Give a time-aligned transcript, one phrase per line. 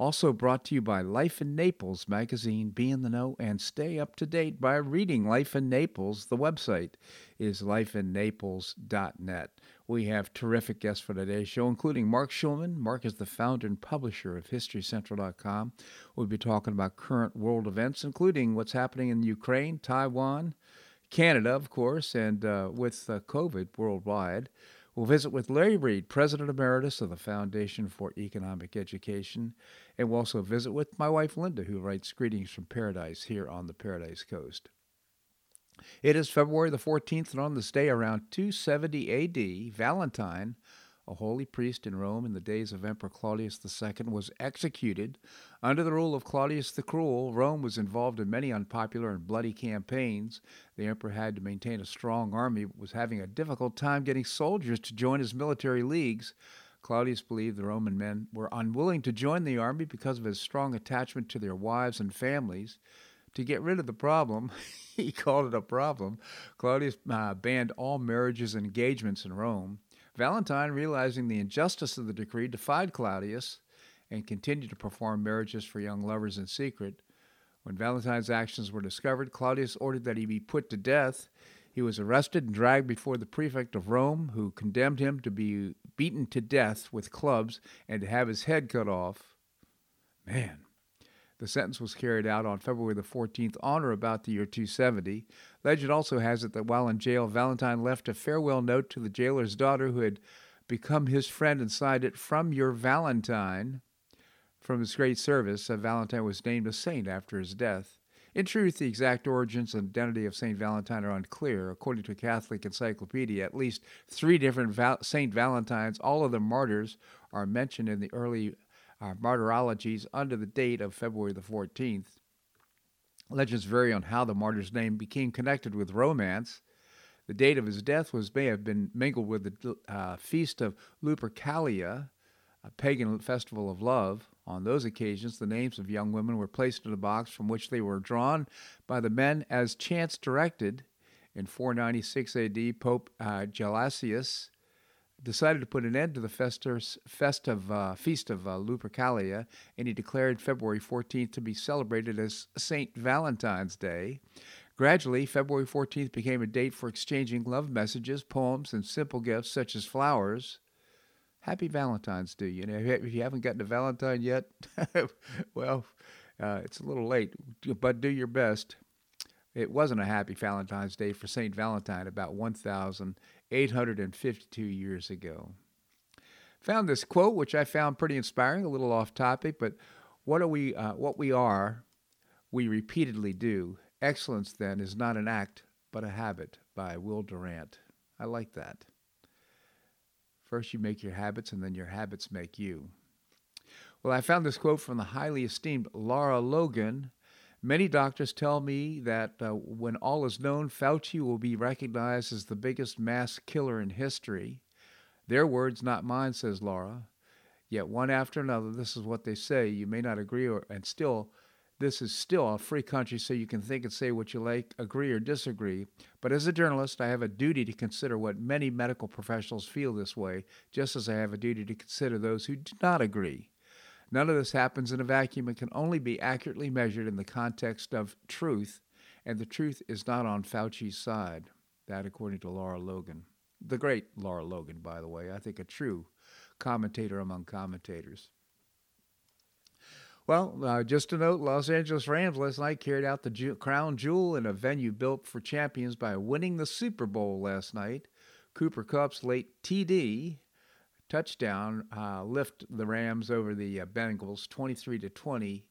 [0.00, 2.70] Also brought to you by Life in Naples magazine.
[2.70, 6.24] Be in the know and stay up to date by reading Life in Naples.
[6.24, 6.92] The website
[7.38, 9.50] is lifeinnaples.net.
[9.86, 12.76] We have terrific guests for today's show, including Mark Schulman.
[12.78, 15.72] Mark is the founder and publisher of HistoryCentral.com.
[16.16, 20.54] We'll be talking about current world events, including what's happening in Ukraine, Taiwan,
[21.10, 24.48] Canada, of course, and uh, with uh, COVID worldwide.
[25.00, 29.54] We'll visit with Larry Reed, President Emeritus of the Foundation for Economic Education.
[29.96, 33.66] And we'll also visit with my wife, Linda, who writes Greetings from Paradise here on
[33.66, 34.68] the Paradise Coast.
[36.02, 40.56] It is February the 14th, and on this day around 270 AD, Valentine,
[41.10, 45.18] a holy priest in Rome in the days of Emperor Claudius II, was executed.
[45.60, 49.52] Under the rule of Claudius the Cruel, Rome was involved in many unpopular and bloody
[49.52, 50.40] campaigns.
[50.76, 54.24] The emperor had to maintain a strong army, but was having a difficult time getting
[54.24, 56.32] soldiers to join his military leagues.
[56.80, 60.76] Claudius believed the Roman men were unwilling to join the army because of his strong
[60.76, 62.78] attachment to their wives and families.
[63.34, 64.52] To get rid of the problem,
[64.96, 66.20] he called it a problem,
[66.56, 69.80] Claudius uh, banned all marriages and engagements in Rome.
[70.16, 73.60] Valentine, realizing the injustice of the decree, defied Claudius
[74.10, 77.00] and continued to perform marriages for young lovers in secret.
[77.62, 81.28] When Valentine's actions were discovered, Claudius ordered that he be put to death.
[81.72, 85.74] He was arrested and dragged before the prefect of Rome, who condemned him to be
[85.96, 89.36] beaten to death with clubs and to have his head cut off.
[90.26, 90.60] Man,
[91.40, 95.24] the sentence was carried out on February the 14th on or about the year 270.
[95.64, 99.08] Legend also has it that while in jail, Valentine left a farewell note to the
[99.08, 100.20] jailer's daughter who had
[100.68, 103.80] become his friend and signed it from your Valentine.
[104.60, 107.96] From his great service, uh, Valentine was named a saint after his death.
[108.34, 110.56] In truth, the exact origins and identity of St.
[110.56, 111.70] Valentine are unclear.
[111.70, 115.32] According to a Catholic encyclopedia, at least three different Val- St.
[115.32, 116.98] Valentines, all of them martyrs,
[117.32, 118.54] are mentioned in the early
[119.00, 122.18] uh, martyrologies under the date of February the 14th.
[123.28, 126.62] Legends vary on how the martyr's name became connected with romance.
[127.26, 130.74] The date of his death was may have been mingled with the uh, feast of
[131.02, 132.08] Lupercalia,
[132.64, 134.28] a pagan festival of love.
[134.46, 137.70] On those occasions, the names of young women were placed in a box from which
[137.70, 138.48] they were drawn
[138.88, 140.82] by the men as chance directed.
[141.36, 144.50] In 496 AD, Pope uh, Gelasius
[145.22, 149.86] decided to put an end to the festus, festive uh, feast of uh, Lupercalia, and
[149.86, 152.94] he declared February 14th to be celebrated as St.
[152.96, 154.20] Valentine's Day.
[154.76, 159.76] Gradually, February 14th became a date for exchanging love messages, poems, and simple gifts such
[159.76, 160.58] as flowers.
[161.40, 162.48] Happy Valentine's Day.
[162.48, 164.46] You know, if you haven't gotten a Valentine yet,
[165.54, 165.84] well,
[166.42, 167.34] uh, it's a little late,
[167.80, 168.76] but do your best.
[169.54, 171.54] It wasn't a happy Valentine's Day for St.
[171.54, 172.34] Valentine about
[173.50, 175.50] 1,852 years ago.
[176.62, 179.74] Found this quote, which I found pretty inspiring, a little off topic, but
[180.24, 180.74] what are we?
[180.74, 181.84] Uh, what we are,
[182.52, 183.78] we repeatedly do.
[184.02, 186.58] Excellence, then, is not an act, but a habit.
[186.74, 187.78] By Will Durant.
[188.18, 188.84] I like that.
[190.44, 192.90] First, you make your habits, and then your habits make you.
[194.02, 197.10] Well, I found this quote from the highly esteemed Laura Logan,
[197.62, 202.46] Many doctors tell me that uh, when all is known, Fauci will be recognized as
[202.46, 204.60] the biggest mass killer in history.
[205.28, 207.02] Their words, not mine, says Laura.
[207.68, 209.68] Yet one after another, this is what they say.
[209.68, 211.28] You may not agree, or, and still,
[211.78, 214.74] this is still a free country, so you can think and say what you like,
[214.78, 215.86] agree or disagree.
[216.22, 219.92] But as a journalist, I have a duty to consider what many medical professionals feel
[219.92, 223.50] this way, just as I have a duty to consider those who do not agree.
[224.12, 227.24] None of this happens in a vacuum and can only be accurately measured in the
[227.24, 228.80] context of truth,
[229.24, 231.44] and the truth is not on Fauci's side.
[231.86, 233.24] That, according to Laura Logan.
[233.64, 236.06] The great Laura Logan, by the way, I think a true
[236.58, 238.30] commentator among commentators.
[240.26, 243.96] Well, uh, just a note Los Angeles Rams last night carried out the ju- crown
[243.96, 248.06] jewel in a venue built for champions by winning the Super Bowl last night.
[248.54, 250.38] Cooper Kupp's late TD
[251.10, 255.66] touchdown uh, lift the Rams over the uh, Bengals 23 to 20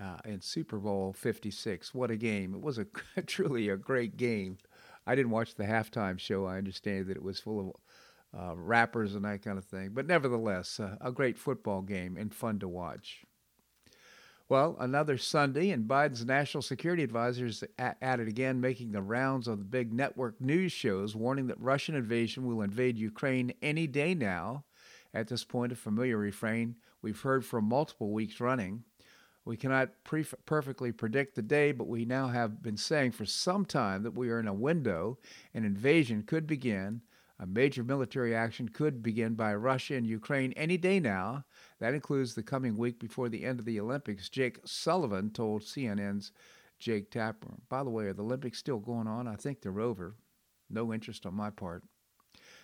[0.00, 1.94] uh, in Super Bowl 56.
[1.94, 2.54] What a game!
[2.54, 2.86] It was a
[3.26, 4.58] truly a great game.
[5.06, 6.46] I didn't watch the halftime show.
[6.46, 7.76] I understand that it was full
[8.34, 12.16] of uh, rappers and that kind of thing, but nevertheless, uh, a great football game
[12.16, 13.24] and fun to watch.
[14.48, 19.58] Well, another Sunday, and Biden's national security advisors at it again, making the rounds of
[19.58, 24.64] the big network news shows, warning that Russian invasion will invade Ukraine any day now.
[25.12, 28.84] At this point, a familiar refrain we've heard for multiple weeks running.
[29.44, 33.64] We cannot pre- perfectly predict the day, but we now have been saying for some
[33.64, 35.18] time that we are in a window.
[35.54, 37.02] An invasion could begin.
[37.38, 41.46] A major military action could begin by Russia and Ukraine any day now.
[41.78, 44.28] That includes the coming week before the end of the Olympics.
[44.28, 46.32] Jake Sullivan told CNN's
[46.78, 47.54] Jake Tapper.
[47.70, 49.26] By the way, are the Olympics still going on?
[49.26, 50.16] I think they're over.
[50.68, 51.82] No interest on my part.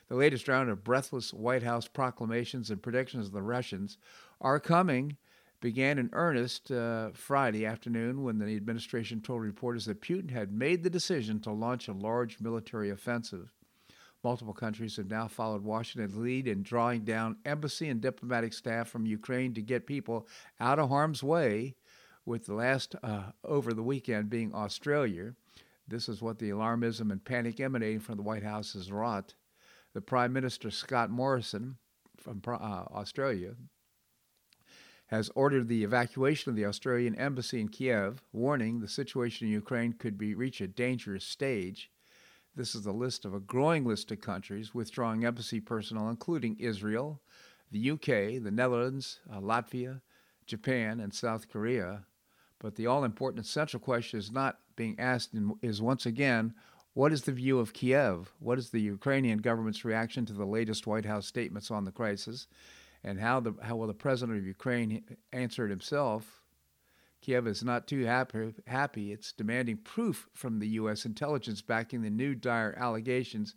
[0.09, 3.99] The latest round of breathless White House proclamations and predictions of the Russians
[4.41, 5.17] are coming
[5.61, 10.85] began in earnest uh, Friday afternoon when the administration told reporters that Putin had made
[10.85, 13.53] the decision to launch a large military offensive.
[14.23, 19.07] Multiple countries have now followed Washington's lead in drawing down embassy and diplomatic staff from
[19.07, 20.29] Ukraine to get people
[20.61, 21.75] out of harm's way,
[22.25, 25.33] with the last uh, over the weekend being Australia.
[25.89, 29.35] This is what the alarmism and panic emanating from the White House has wrought.
[29.97, 31.79] The Prime Minister, Scott Morrison,
[32.19, 33.55] from uh, Australia,
[35.07, 39.95] has ordered the evacuation of the Australian embassy in Kiev, warning the situation in Ukraine
[39.95, 41.91] could be reach a dangerous stage.
[42.55, 47.23] This is a list of a growing list of countries withdrawing embassy personnel, including Israel,
[47.73, 50.03] the UK, the Netherlands, uh, Latvia,
[50.45, 52.05] Japan, and South Korea.
[52.59, 56.53] But the all important central question is not being asked, in, is once again,
[56.97, 58.33] what is the view of Kiev?
[58.41, 62.49] What is the Ukrainian government's reaction to the latest White House statements on the crisis?
[63.07, 65.03] and how the how will the president of Ukraine
[65.33, 66.43] answer it himself.
[67.23, 68.53] Kiev is not too happy.
[68.67, 69.13] Happy.
[69.13, 71.07] It's demanding proof from the U.S.
[71.07, 73.55] intelligence backing the new dire allegations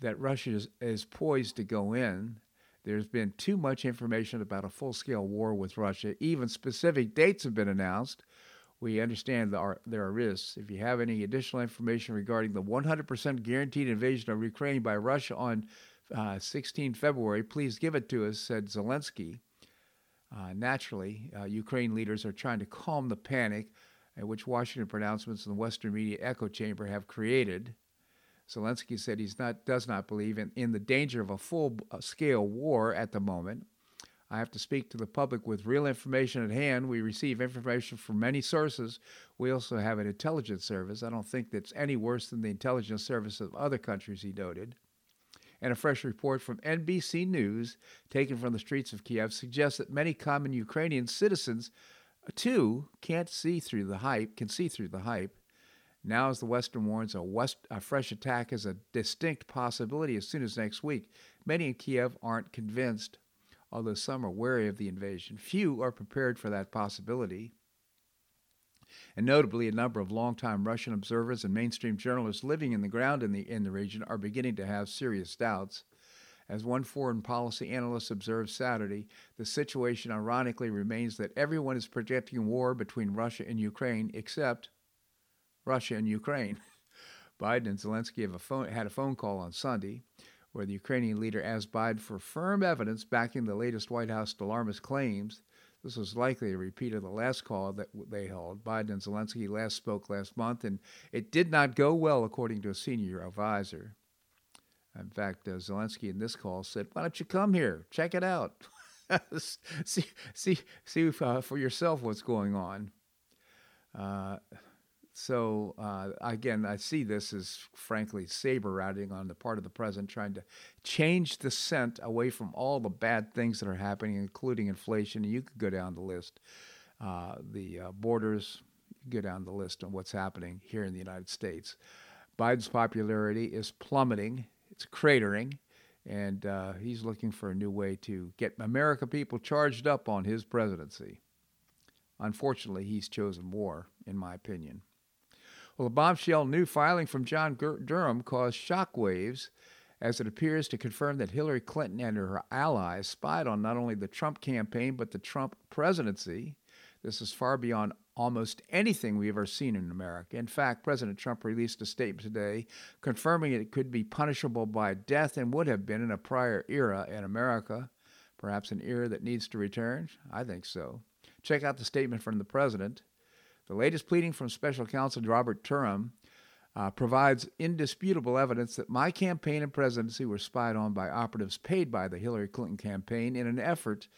[0.00, 2.38] that Russia is, is poised to go in.
[2.84, 6.14] There's been too much information about a full-scale war with Russia.
[6.20, 8.24] Even specific dates have been announced.
[8.80, 10.56] We understand there are, there are risks.
[10.56, 15.34] If you have any additional information regarding the 100% guaranteed invasion of Ukraine by Russia
[15.36, 15.66] on
[16.14, 19.38] uh, 16 February, please give it to us, said Zelensky.
[20.34, 23.68] Uh, naturally, uh, Ukraine leaders are trying to calm the panic
[24.24, 27.74] which Washington pronouncements in the Western media echo chamber have created.
[28.48, 29.28] Zelensky said he
[29.64, 33.20] does not believe in, in the danger of a full uh, scale war at the
[33.20, 33.66] moment.
[34.30, 36.88] I have to speak to the public with real information at hand.
[36.88, 38.98] We receive information from many sources.
[39.38, 41.02] We also have an intelligence service.
[41.02, 44.74] I don't think that's any worse than the intelligence service of other countries, he noted
[45.60, 47.76] and a fresh report from NBC News
[48.10, 51.70] taken from the streets of Kiev suggests that many common Ukrainian citizens,
[52.34, 55.36] too, can't see through the hype, can see through the hype.
[56.04, 60.28] Now, as the Western warns, a, West, a fresh attack is a distinct possibility as
[60.28, 61.10] soon as next week.
[61.44, 63.18] Many in Kiev aren't convinced,
[63.76, 65.36] although some are wary of the invasion.
[65.36, 67.52] Few are prepared for that possibility.
[69.14, 73.22] And notably, a number of longtime Russian observers and mainstream journalists living in the ground
[73.22, 75.84] in the, in the region are beginning to have serious doubts.
[76.48, 82.46] As one foreign policy analyst observed Saturday, the situation ironically remains that everyone is projecting
[82.46, 84.70] war between Russia and Ukraine except
[85.66, 86.56] Russia and Ukraine.
[87.38, 90.02] Biden and Zelensky a phone, had a phone call on Sunday
[90.56, 94.82] where the Ukrainian leader asked Biden for firm evidence backing the latest White House alarmist
[94.82, 95.42] claims
[95.86, 98.64] this was likely a repeat of the last call that they held.
[98.64, 100.80] Biden and Zelensky last spoke last month, and
[101.12, 103.94] it did not go well, according to a senior advisor.
[104.98, 107.86] In fact, uh, Zelensky in this call said, "Why don't you come here?
[107.92, 108.66] Check it out.
[109.84, 112.90] see, see, see uh, for yourself what's going on."
[113.96, 114.38] Uh,
[115.18, 119.70] so uh, again, I see this as frankly saber rattling on the part of the
[119.70, 120.42] president, trying to
[120.84, 125.24] change the scent away from all the bad things that are happening, including inflation.
[125.24, 126.40] You could go down the list,
[127.00, 128.62] uh, the uh, borders,
[129.08, 131.76] go down the list on what's happening here in the United States.
[132.38, 135.54] Biden's popularity is plummeting; it's cratering,
[136.04, 140.24] and uh, he's looking for a new way to get America people charged up on
[140.24, 141.22] his presidency.
[142.20, 144.82] Unfortunately, he's chosen war, in my opinion.
[145.76, 149.50] Well, a bombshell new filing from John Durham caused shockwaves
[150.00, 153.94] as it appears to confirm that Hillary Clinton and her allies spied on not only
[153.94, 156.54] the Trump campaign but the Trump presidency.
[157.02, 160.38] This is far beyond almost anything we've ever seen in America.
[160.38, 162.66] In fact, President Trump released a statement today
[163.02, 167.06] confirming it could be punishable by death and would have been in a prior era
[167.10, 167.90] in America.
[168.38, 170.08] Perhaps an era that needs to return?
[170.32, 171.02] I think so.
[171.42, 173.02] Check out the statement from the president.
[173.66, 176.12] The latest pleading from special counsel Robert Durham
[176.76, 181.90] uh, provides indisputable evidence that my campaign and presidency were spied on by operatives paid
[181.90, 184.08] by the Hillary Clinton campaign in an effort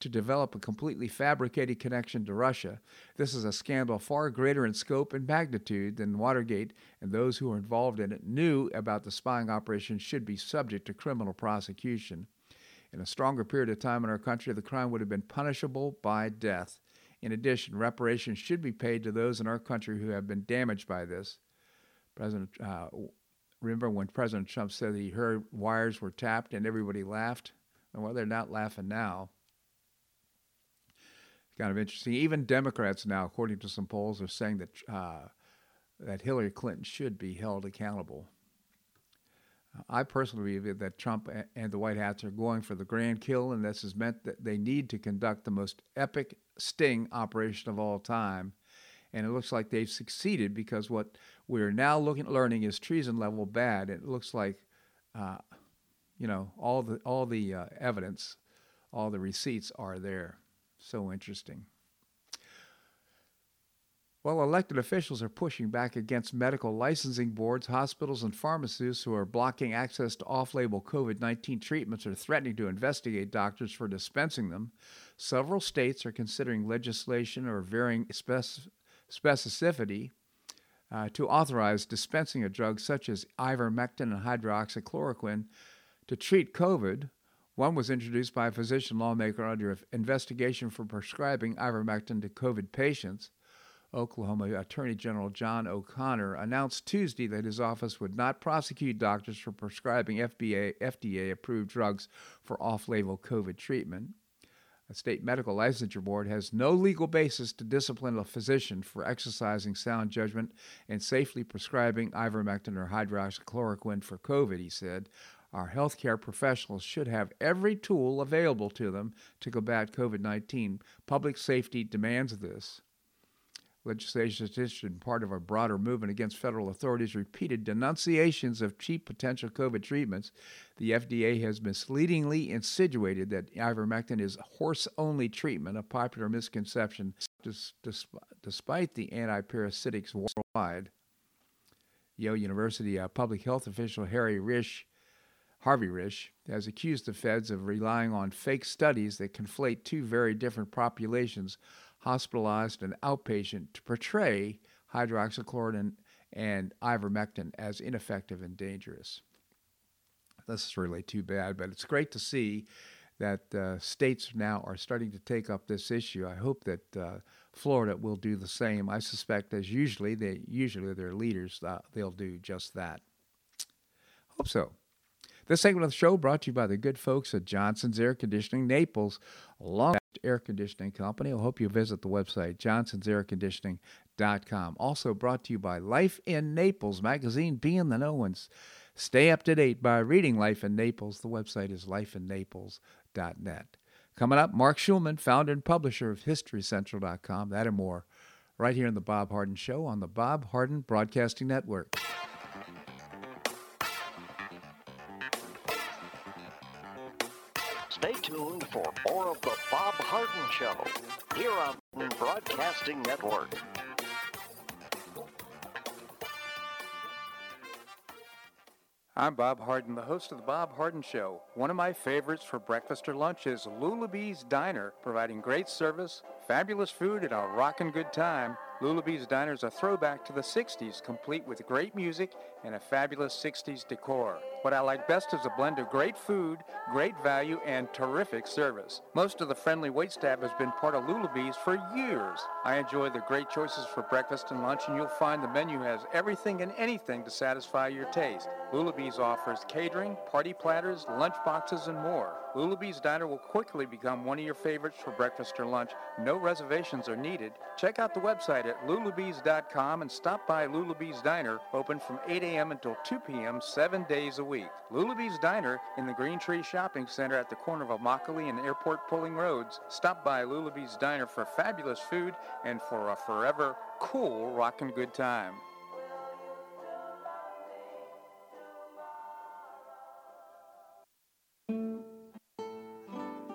[0.00, 2.80] to develop a completely fabricated connection to Russia.
[3.16, 7.48] This is a scandal far greater in scope and magnitude than Watergate, and those who
[7.48, 12.26] were involved in it knew about the spying operation should be subject to criminal prosecution.
[12.92, 15.96] In a stronger period of time in our country, the crime would have been punishable
[16.02, 16.78] by death.
[17.22, 20.86] In addition, reparations should be paid to those in our country who have been damaged
[20.86, 21.38] by this.
[22.14, 22.88] President, uh,
[23.60, 27.52] remember when President Trump said he heard wires were tapped and everybody laughed?
[27.94, 29.30] Well, they're not laughing now
[31.58, 32.14] kind of interesting.
[32.14, 35.28] Even Democrats now, according to some polls, are saying that uh,
[36.00, 38.28] that Hillary Clinton should be held accountable.
[39.88, 43.52] I personally believe that Trump and the White Hats are going for the grand kill,
[43.52, 47.78] and this has meant that they need to conduct the most epic sting operation of
[47.78, 48.52] all time.
[49.12, 51.16] And it looks like they've succeeded because what
[51.46, 53.88] we're now looking learning is treason level bad.
[53.88, 54.62] It looks like,
[55.14, 55.38] uh,
[56.18, 58.36] you know, all the all the uh, evidence,
[58.92, 60.38] all the receipts are there.
[60.78, 61.64] So interesting.
[64.24, 69.24] Well, elected officials are pushing back against medical licensing boards, hospitals, and pharmacists who are
[69.24, 74.50] blocking access to off label COVID 19 treatments or threatening to investigate doctors for dispensing
[74.50, 74.72] them.
[75.16, 78.66] Several states are considering legislation or varying spec-
[79.10, 80.10] specificity
[80.90, 85.44] uh, to authorize dispensing of drugs such as ivermectin and hydroxychloroquine
[86.08, 87.10] to treat COVID
[87.58, 93.30] one was introduced by a physician lawmaker under investigation for prescribing ivermectin to COVID patients.
[93.94, 99.50] Oklahoma Attorney General John O'Connor announced Tuesday that his office would not prosecute doctors for
[99.50, 102.08] prescribing FDA approved drugs
[102.42, 104.10] for off label COVID treatment.
[104.90, 109.74] A state medical licensure board has no legal basis to discipline a physician for exercising
[109.74, 110.52] sound judgment
[110.88, 115.08] and safely prescribing ivermectin or hydroxychloroquine for COVID, he said.
[115.52, 120.80] Our healthcare professionals should have every tool available to them to combat COVID 19.
[121.06, 122.82] Public safety demands this.
[123.88, 129.82] Legislation part of a broader movement against federal authorities' repeated denunciations of cheap potential COVID
[129.82, 130.30] treatments.
[130.76, 138.94] The FDA has misleadingly insinuated that ivermectin is horse only treatment, a popular misconception, despite
[138.94, 140.90] the antiparasitics worldwide.
[142.18, 144.84] Yale University uh, public health official Harry Risch
[145.62, 150.32] Harvey Risch has accused the feds of relying on fake studies that conflate two very
[150.32, 151.58] different populations,
[151.98, 154.60] hospitalized and outpatient, to portray
[154.94, 155.92] hydroxychloroquine
[156.32, 159.22] and ivermectin as ineffective and dangerous.
[160.46, 162.66] This is really too bad, but it's great to see
[163.18, 166.26] that uh, states now are starting to take up this issue.
[166.26, 167.18] I hope that uh,
[167.52, 168.88] Florida will do the same.
[168.88, 173.00] I suspect, as usually, they usually their leaders uh, they'll do just that.
[174.36, 174.72] Hope so.
[175.46, 178.14] This segment of the show brought to you by the good folks at Johnson's Air
[178.14, 179.18] Conditioning Naples,
[179.58, 181.32] long air conditioning company.
[181.32, 184.76] I hope you visit the website johnsonsairconditioning.com.
[184.78, 187.56] Also brought to you by Life in Naples magazine.
[187.56, 188.40] Be in the know and
[188.94, 191.20] stay up to date by reading Life in Naples.
[191.20, 193.76] The website is lifeinnaples.net.
[194.16, 197.50] Coming up, Mark Schulman, founder and publisher of HistoryCentral.com.
[197.50, 198.04] That and more
[198.58, 201.94] right here in the Bob Harden Show on the Bob Harden Broadcasting Network.
[210.08, 210.74] Harden Show
[211.36, 211.76] here on
[212.18, 213.50] Broadcasting Network.
[219.14, 221.42] I'm Bob Harden, the host of The Bob Harden Show.
[221.56, 226.90] One of my favorites for breakfast or lunch is Lulabee's Diner, providing great service, fabulous
[226.90, 228.56] food, and a rockin' good time.
[228.80, 232.32] Lulabee's Diner is a throwback to the 60s, complete with great music
[232.64, 234.38] and a fabulous 60s decor.
[234.62, 236.58] What I like best is a blend of great food,
[236.90, 239.02] great value, and terrific service.
[239.14, 242.40] Most of the friendly waitstaff has been part of Lulabee's for years.
[242.64, 246.00] I enjoy the great choices for breakfast and lunch, and you'll find the menu has
[246.12, 248.48] everything and anything to satisfy your taste.
[248.72, 252.34] Lulabee's offers catering, party platters, lunch boxes, and more.
[252.54, 255.92] Lulabee's Diner will quickly become one of your favorites for breakfast or lunch.
[256.20, 257.52] No reservations are needed.
[257.76, 262.72] Check out the website at lulabees.com and stop by Lulabee's Diner, open from 8 a.m.
[262.72, 263.60] until 2 p.m.
[263.62, 264.68] seven days a week.
[264.90, 269.06] Lulabee's Diner in the Green Tree Shopping Center at the corner of Immokalee and Airport
[269.08, 269.80] Pulling Roads.
[269.88, 275.54] Stop by Lulabee's Diner for fabulous food and for a forever cool rockin' good time.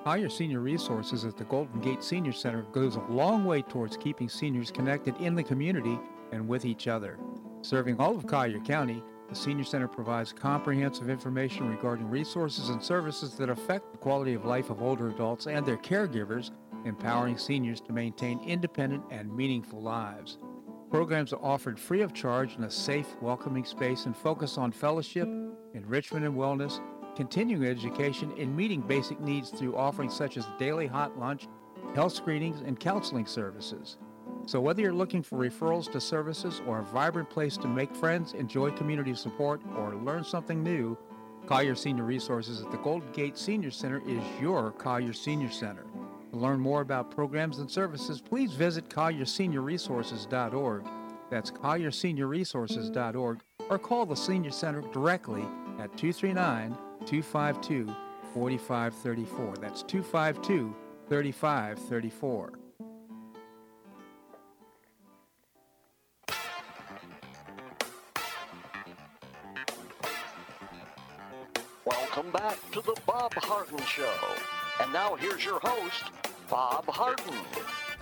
[0.03, 4.27] Collier Senior Resources at the Golden Gate Senior Center goes a long way towards keeping
[4.27, 5.97] seniors connected in the community
[6.33, 7.17] and with each other.
[7.61, 13.35] Serving all of Collier County, The Senior Center provides comprehensive information regarding resources and services
[13.35, 16.51] that affect the quality of life of older adults and their caregivers,
[16.85, 20.37] empowering seniors to maintain independent and meaningful lives.
[20.91, 25.27] Programs are offered free of charge in a safe, welcoming space and focus on fellowship,
[25.73, 26.79] enrichment and wellness,
[27.15, 31.47] continuing education, and meeting basic needs through offerings such as daily hot lunch,
[31.95, 33.97] health screenings, and counseling services.
[34.45, 38.33] So, whether you're looking for referrals to services or a vibrant place to make friends,
[38.33, 40.97] enjoy community support, or learn something new,
[41.45, 45.85] Collier Senior Resources at the Golden Gate Senior Center is your Collier Senior Center.
[46.31, 50.83] To learn more about programs and services, please visit collierseniorresources.org.
[51.29, 55.43] That's collierseniorresources.org or call the Senior Center directly
[55.79, 57.93] at 239 252
[58.33, 59.55] 4534.
[59.57, 60.75] That's 252
[61.07, 62.62] 3534.
[72.15, 74.13] Welcome back to the Bob Harden Show.
[74.79, 76.03] And now here's your host,
[76.47, 77.33] Bob Harden.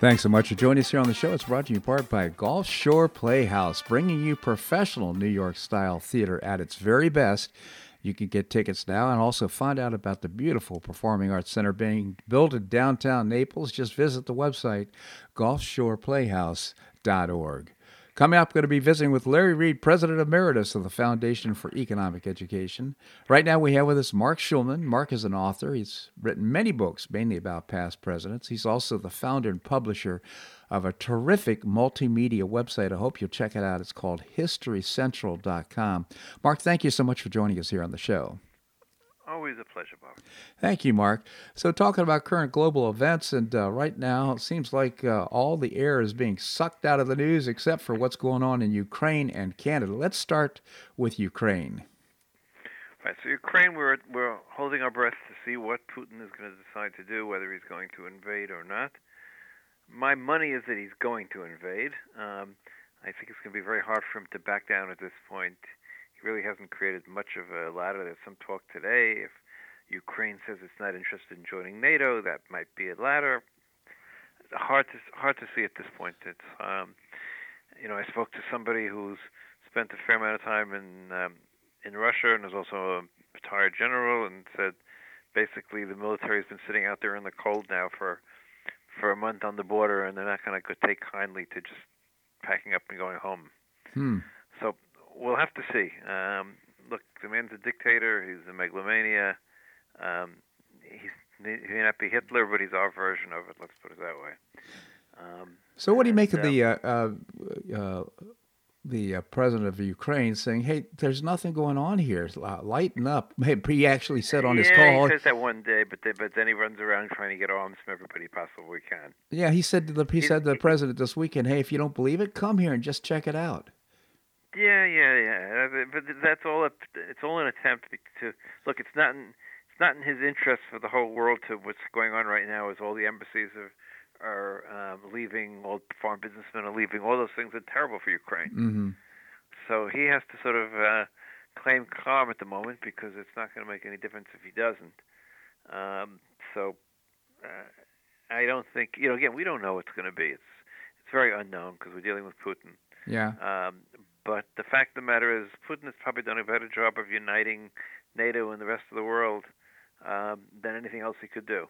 [0.00, 1.32] Thanks so much for joining us here on the show.
[1.32, 5.98] It's brought to you in part by Gulfshore Playhouse, bringing you professional New York style
[5.98, 7.52] theater at its very best.
[8.02, 11.72] You can get tickets now and also find out about the beautiful Performing Arts Center
[11.72, 13.72] being built in downtown Naples.
[13.72, 14.88] Just visit the website,
[15.34, 17.72] gulfshoreplayhouse.org.
[18.14, 21.74] Coming up, going to be visiting with Larry Reed, President Emeritus of the Foundation for
[21.74, 22.94] Economic Education.
[23.26, 24.82] Right now, we have with us Mark Schulman.
[24.82, 25.72] Mark is an author.
[25.72, 28.48] He's written many books, mainly about past presidents.
[28.48, 30.20] He's also the founder and publisher
[30.68, 32.92] of a terrific multimedia website.
[32.92, 33.80] I hope you'll check it out.
[33.80, 36.06] It's called HistoryCentral.com.
[36.44, 38.38] Mark, thank you so much for joining us here on the show.
[39.28, 40.18] Always a pleasure, Bob.
[40.60, 41.24] Thank you, Mark.
[41.54, 45.56] So, talking about current global events, and uh, right now it seems like uh, all
[45.56, 48.72] the air is being sucked out of the news except for what's going on in
[48.72, 49.92] Ukraine and Canada.
[49.92, 50.60] Let's start
[50.96, 51.84] with Ukraine.
[53.04, 53.14] Right.
[53.22, 56.92] So, Ukraine, we're we're holding our breath to see what Putin is going to decide
[56.96, 58.90] to do, whether he's going to invade or not.
[59.88, 61.92] My money is that he's going to invade.
[62.18, 62.56] Um,
[63.02, 65.12] I think it's going to be very hard for him to back down at this
[65.28, 65.58] point
[66.24, 68.04] really hasn't created much of a ladder.
[68.04, 69.22] There's some talk today.
[69.22, 69.30] If
[69.88, 73.42] Ukraine says it's not interested in joining NATO, that might be a ladder.
[74.52, 76.16] Hard to hard to see at this point.
[76.26, 76.94] It's um,
[77.80, 79.18] you know I spoke to somebody who's
[79.70, 81.34] spent a fair amount of time in um,
[81.84, 84.72] in Russia and is also a retired general, and said
[85.34, 88.20] basically the military has been sitting out there in the cold now for
[89.00, 91.80] for a month on the border, and they're not going to take kindly to just
[92.44, 93.48] packing up and going home.
[93.94, 94.18] Hmm.
[95.22, 95.90] We'll have to see.
[96.10, 96.54] Um,
[96.90, 98.26] look, the man's a dictator.
[98.28, 99.36] He's a megalomania.
[100.02, 100.36] Um,
[100.82, 103.56] he's, he may not be Hitler, but he's our version of it.
[103.60, 104.32] Let's put it that way.
[105.20, 107.10] Um, so, what do you make of the uh, uh,
[107.76, 108.02] uh,
[108.84, 112.28] the uh, president of Ukraine saying, "Hey, there's nothing going on here.
[112.34, 113.32] Lighten up."
[113.68, 115.04] He actually said on yeah, his call.
[115.04, 117.50] he says that one day, but they, but then he runs around trying to get
[117.50, 119.14] arms from everybody possible we can.
[119.30, 121.78] Yeah, he said to the he said to the president this weekend, "Hey, if you
[121.78, 123.70] don't believe it, come here and just check it out."
[124.56, 125.68] Yeah, yeah, yeah.
[125.72, 126.64] Uh, but that's all.
[126.64, 126.70] A,
[127.08, 127.86] it's all an attempt
[128.20, 128.32] to
[128.66, 128.80] look.
[128.80, 129.14] It's not.
[129.14, 129.34] In,
[129.70, 132.68] it's not in his interest for the whole world to what's going on right now.
[132.68, 133.72] Is all the embassies are
[134.22, 137.00] are um, leaving, all foreign businessmen are leaving.
[137.00, 138.50] All those things are terrible for Ukraine.
[138.50, 138.88] Mm-hmm.
[139.68, 141.04] So he has to sort of uh,
[141.58, 144.52] claim calm at the moment because it's not going to make any difference if he
[144.54, 144.94] doesn't.
[145.70, 146.20] Um,
[146.54, 146.76] so
[147.44, 147.66] uh,
[148.30, 149.14] I don't think you know.
[149.14, 150.34] Again, we don't know what's going to be.
[150.34, 150.50] It's
[151.02, 152.76] it's very unknown because we're dealing with Putin.
[153.06, 153.34] Yeah.
[153.40, 153.82] Um,
[154.24, 157.10] but the fact of the matter is, Putin has probably done a better job of
[157.10, 157.70] uniting
[158.16, 159.44] NATO and the rest of the world
[160.06, 161.66] um, than anything else he could do.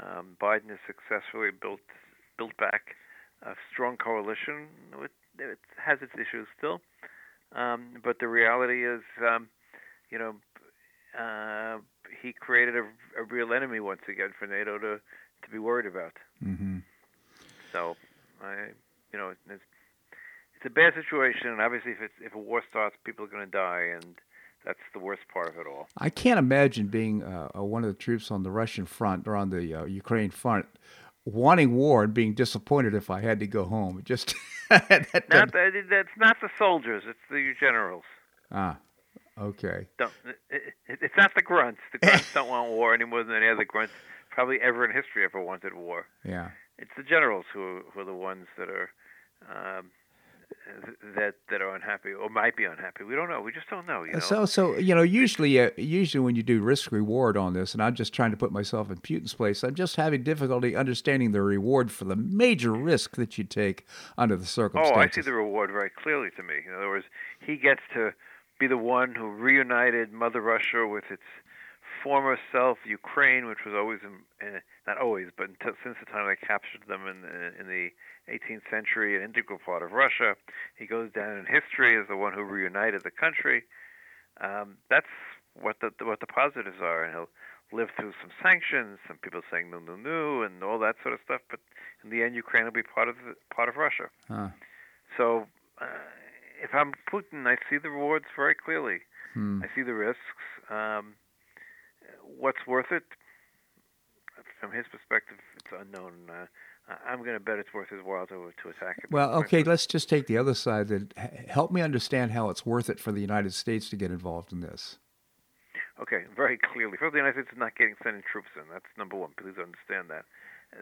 [0.00, 1.80] Um, Biden has successfully built
[2.36, 2.94] built back
[3.42, 4.68] a strong coalition.
[5.02, 6.80] It, it has its issues still,
[7.54, 9.48] um, but the reality is, um,
[10.10, 10.34] you know,
[11.18, 11.78] uh,
[12.22, 12.82] he created a,
[13.18, 15.00] a, real enemy once again for NATO to
[15.42, 16.12] to be worried about.
[16.44, 16.78] Mm-hmm.
[17.72, 17.96] So,
[18.42, 18.68] I,
[19.12, 19.62] you know, it's it's
[20.66, 23.50] a bad situation, and obviously, if it's, if a war starts, people are going to
[23.50, 24.16] die, and
[24.64, 25.88] that's the worst part of it all.
[25.96, 29.50] I can't imagine being uh, one of the troops on the Russian front or on
[29.50, 30.66] the uh, Ukraine front,
[31.24, 34.02] wanting war and being disappointed if I had to go home.
[34.04, 34.34] Just
[34.68, 38.04] that, not, that's not the soldiers; it's the generals.
[38.50, 38.78] Ah,
[39.40, 39.86] okay.
[39.98, 40.12] Don't,
[40.50, 41.80] it, it's not the grunts.
[41.92, 43.92] The grunts don't want war any more than any other grunts
[44.30, 46.06] probably ever in history ever wanted war.
[46.24, 46.50] Yeah.
[46.78, 48.90] It's the generals who who are the ones that are.
[49.48, 49.90] Um,
[51.16, 53.04] that that are unhappy or might be unhappy.
[53.04, 53.40] We don't know.
[53.40, 54.04] We just don't know.
[54.04, 54.18] You know?
[54.20, 57.82] So so you know usually uh, usually when you do risk reward on this, and
[57.82, 61.42] I'm just trying to put myself in Putin's place, I'm just having difficulty understanding the
[61.42, 64.96] reward for the major risk that you take under the circumstances.
[64.96, 66.54] Oh, I see the reward very clearly to me.
[66.66, 67.06] In other words,
[67.44, 68.12] he gets to
[68.58, 71.22] be the one who reunited Mother Russia with its
[72.06, 76.30] former self, Ukraine, which was always, in, uh, not always, but until, since the time
[76.30, 77.26] they captured them in,
[77.58, 77.90] in the
[78.30, 80.38] 18th century, an integral part of Russia.
[80.78, 83.64] He goes down in history as the one who reunited the country.
[84.40, 85.10] Um, that's
[85.60, 87.32] what the what the positives are, and he'll
[87.76, 91.20] live through some sanctions, some people saying no, no, no, and all that sort of
[91.24, 91.40] stuff.
[91.50, 91.58] But
[92.04, 94.06] in the end, Ukraine will be part of the, part of Russia.
[94.28, 94.54] Huh.
[95.16, 95.46] So,
[95.80, 96.06] uh,
[96.62, 98.98] if I'm Putin, I see the rewards very clearly.
[99.34, 99.62] Hmm.
[99.64, 100.46] I see the risks.
[100.70, 101.14] Um,
[102.38, 103.04] what's worth it?
[104.60, 106.12] From his perspective, it's unknown.
[106.30, 106.46] Uh,
[107.06, 109.10] I'm going to bet it's worth his while to to attack it.
[109.10, 110.88] Well, okay, let's just take the other side.
[110.88, 111.12] That
[111.48, 114.60] help me understand how it's worth it for the United States to get involved in
[114.60, 114.98] this.
[116.00, 116.96] Okay, very clearly.
[116.98, 118.62] First, the United States is not getting sending troops in.
[118.72, 119.30] That's number one.
[119.36, 120.24] Please understand that.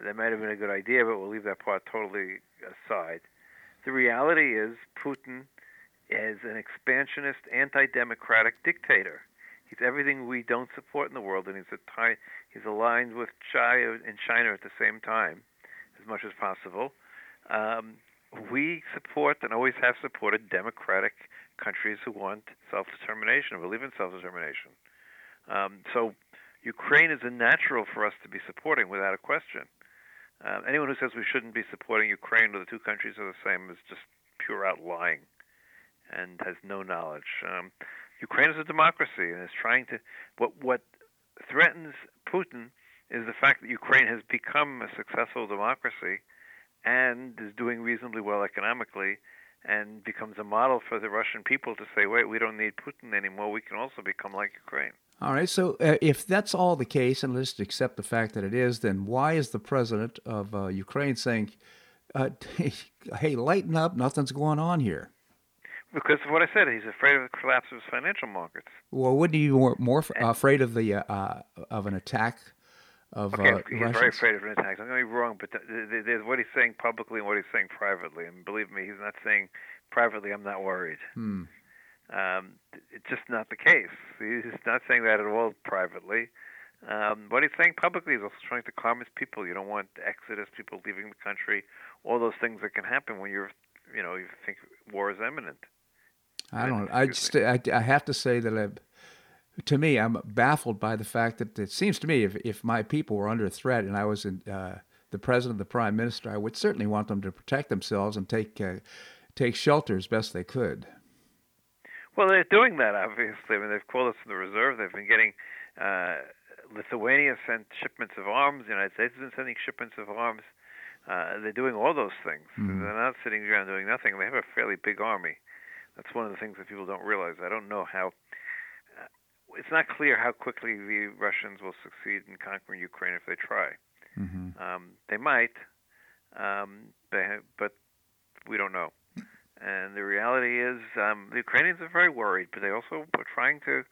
[0.03, 3.21] That might have been a good idea, but we'll leave that part totally aside.
[3.85, 5.45] The reality is Putin
[6.09, 9.21] is an expansionist, anti-democratic dictator.
[9.69, 12.17] He's everything we don't support in the world, and he's a tie,
[12.53, 15.41] he's aligned with China and China at the same time,
[15.99, 16.91] as much as possible.
[17.49, 17.97] Um,
[18.51, 21.13] we support and always have supported democratic
[21.61, 24.75] countries who want self-determination, believe in self-determination.
[25.47, 26.13] Um, so
[26.63, 29.69] Ukraine is a natural for us to be supporting without a question.
[30.43, 33.39] Uh, anyone who says we shouldn't be supporting Ukraine or the two countries are the
[33.45, 34.01] same is just
[34.37, 35.21] pure out lying
[36.11, 37.41] and has no knowledge.
[37.47, 37.71] Um,
[38.21, 39.99] Ukraine is a democracy and is trying to.
[40.37, 40.81] What what
[41.51, 41.93] threatens
[42.27, 42.71] Putin
[43.09, 46.21] is the fact that Ukraine has become a successful democracy
[46.83, 49.17] and is doing reasonably well economically
[49.67, 53.13] and becomes a model for the Russian people to say, wait, we don't need Putin
[53.15, 53.51] anymore.
[53.51, 54.91] We can also become like Ukraine.
[55.21, 55.49] All right.
[55.49, 58.79] So uh, if that's all the case, and let's accept the fact that it is,
[58.79, 61.51] then why is the president of uh, Ukraine saying,
[62.13, 62.29] uh,
[63.19, 65.11] hey, lighten up, nothing's going on here?
[65.95, 68.67] Because of what I said, he's afraid of the collapse of his financial markets.
[68.91, 72.37] Well, wouldn't he be more, more afraid of the uh, of an attack
[73.13, 73.97] of okay, uh, he's Russians?
[73.97, 74.77] very afraid of an attack.
[74.77, 78.25] Don't get me wrong, but there's what he's saying publicly and what he's saying privately.
[78.25, 79.47] And believe me, he's not saying
[79.89, 81.43] privately, "I'm not worried." Hmm.
[82.11, 82.59] Um,
[82.91, 83.95] it's just not the case.
[84.19, 86.27] He's not saying that at all privately.
[86.87, 89.47] Um, what he's saying publicly is also trying to calm his people.
[89.47, 91.63] You don't want exodus, people leaving the country,
[92.03, 93.49] all those things that can happen when you're,
[93.95, 94.57] you know, you think
[94.91, 95.57] war is imminent.
[96.55, 96.89] I don't.
[96.91, 97.35] I just.
[97.35, 101.59] I, I have to say that I, to me, I'm baffled by the fact that
[101.59, 104.41] it seems to me if if my people were under threat and I was in,
[104.49, 104.79] uh,
[105.11, 108.59] the president, the prime minister, I would certainly want them to protect themselves and take
[108.61, 108.75] uh,
[109.35, 110.87] take shelter as best they could.
[112.17, 113.55] Well, they're doing that obviously.
[113.55, 114.77] I mean, they've called us to the reserve.
[114.77, 115.33] They've been getting.
[115.79, 116.23] Uh,
[116.73, 118.65] Lithuania sent shipments of arms.
[118.65, 120.41] The United States has been sending shipments of arms.
[121.07, 122.47] Uh, they're doing all those things.
[122.57, 122.81] Mm-hmm.
[122.81, 124.17] They're not sitting around doing nothing.
[124.17, 125.37] They have a fairly big army.
[125.95, 127.35] That's one of the things that people don't realize.
[127.43, 128.07] I don't know how.
[128.97, 129.07] Uh,
[129.57, 133.71] it's not clear how quickly the Russians will succeed in conquering Ukraine if they try.
[134.19, 134.61] Mm-hmm.
[134.61, 135.55] Um, they might,
[136.37, 137.71] um, they have, but
[138.47, 138.89] we don't know.
[139.61, 143.61] And the reality is, um, the Ukrainians are very worried, but they also are trying
[143.61, 143.83] to,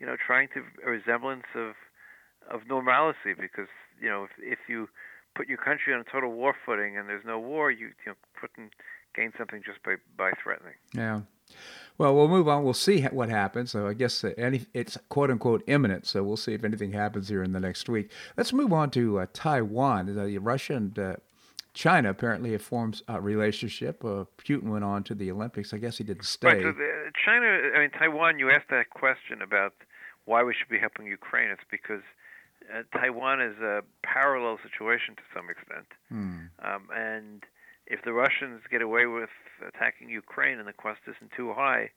[0.00, 1.74] you know, trying to a resemblance of
[2.50, 3.68] of normalcy because
[4.00, 4.88] you know if if you
[5.34, 8.14] put your country on a total war footing and there's no war, you you know,
[8.40, 8.70] Putin
[9.14, 10.74] gain something just by by threatening.
[10.94, 11.20] Yeah.
[11.98, 12.64] Well, we'll move on.
[12.64, 13.70] We'll see what happens.
[13.70, 16.06] So I guess any, it's quote unquote imminent.
[16.06, 18.10] So we'll see if anything happens here in the next week.
[18.36, 20.18] Let's move on to uh, Taiwan.
[20.18, 21.16] Uh, Russia and uh,
[21.74, 24.04] China apparently have formed a relationship.
[24.04, 25.72] Uh, Putin went on to the Olympics.
[25.72, 26.48] I guess he didn't stay.
[26.48, 26.62] Right.
[26.62, 28.38] So the, China, I mean Taiwan.
[28.38, 29.74] You asked that question about
[30.24, 31.50] why we should be helping Ukraine.
[31.50, 32.02] It's because
[32.74, 36.38] uh, Taiwan is a parallel situation to some extent, Hmm.
[36.64, 37.44] um, and
[37.86, 39.30] if the Russians get away with
[39.66, 41.90] attacking Ukraine and the cost isn't too high,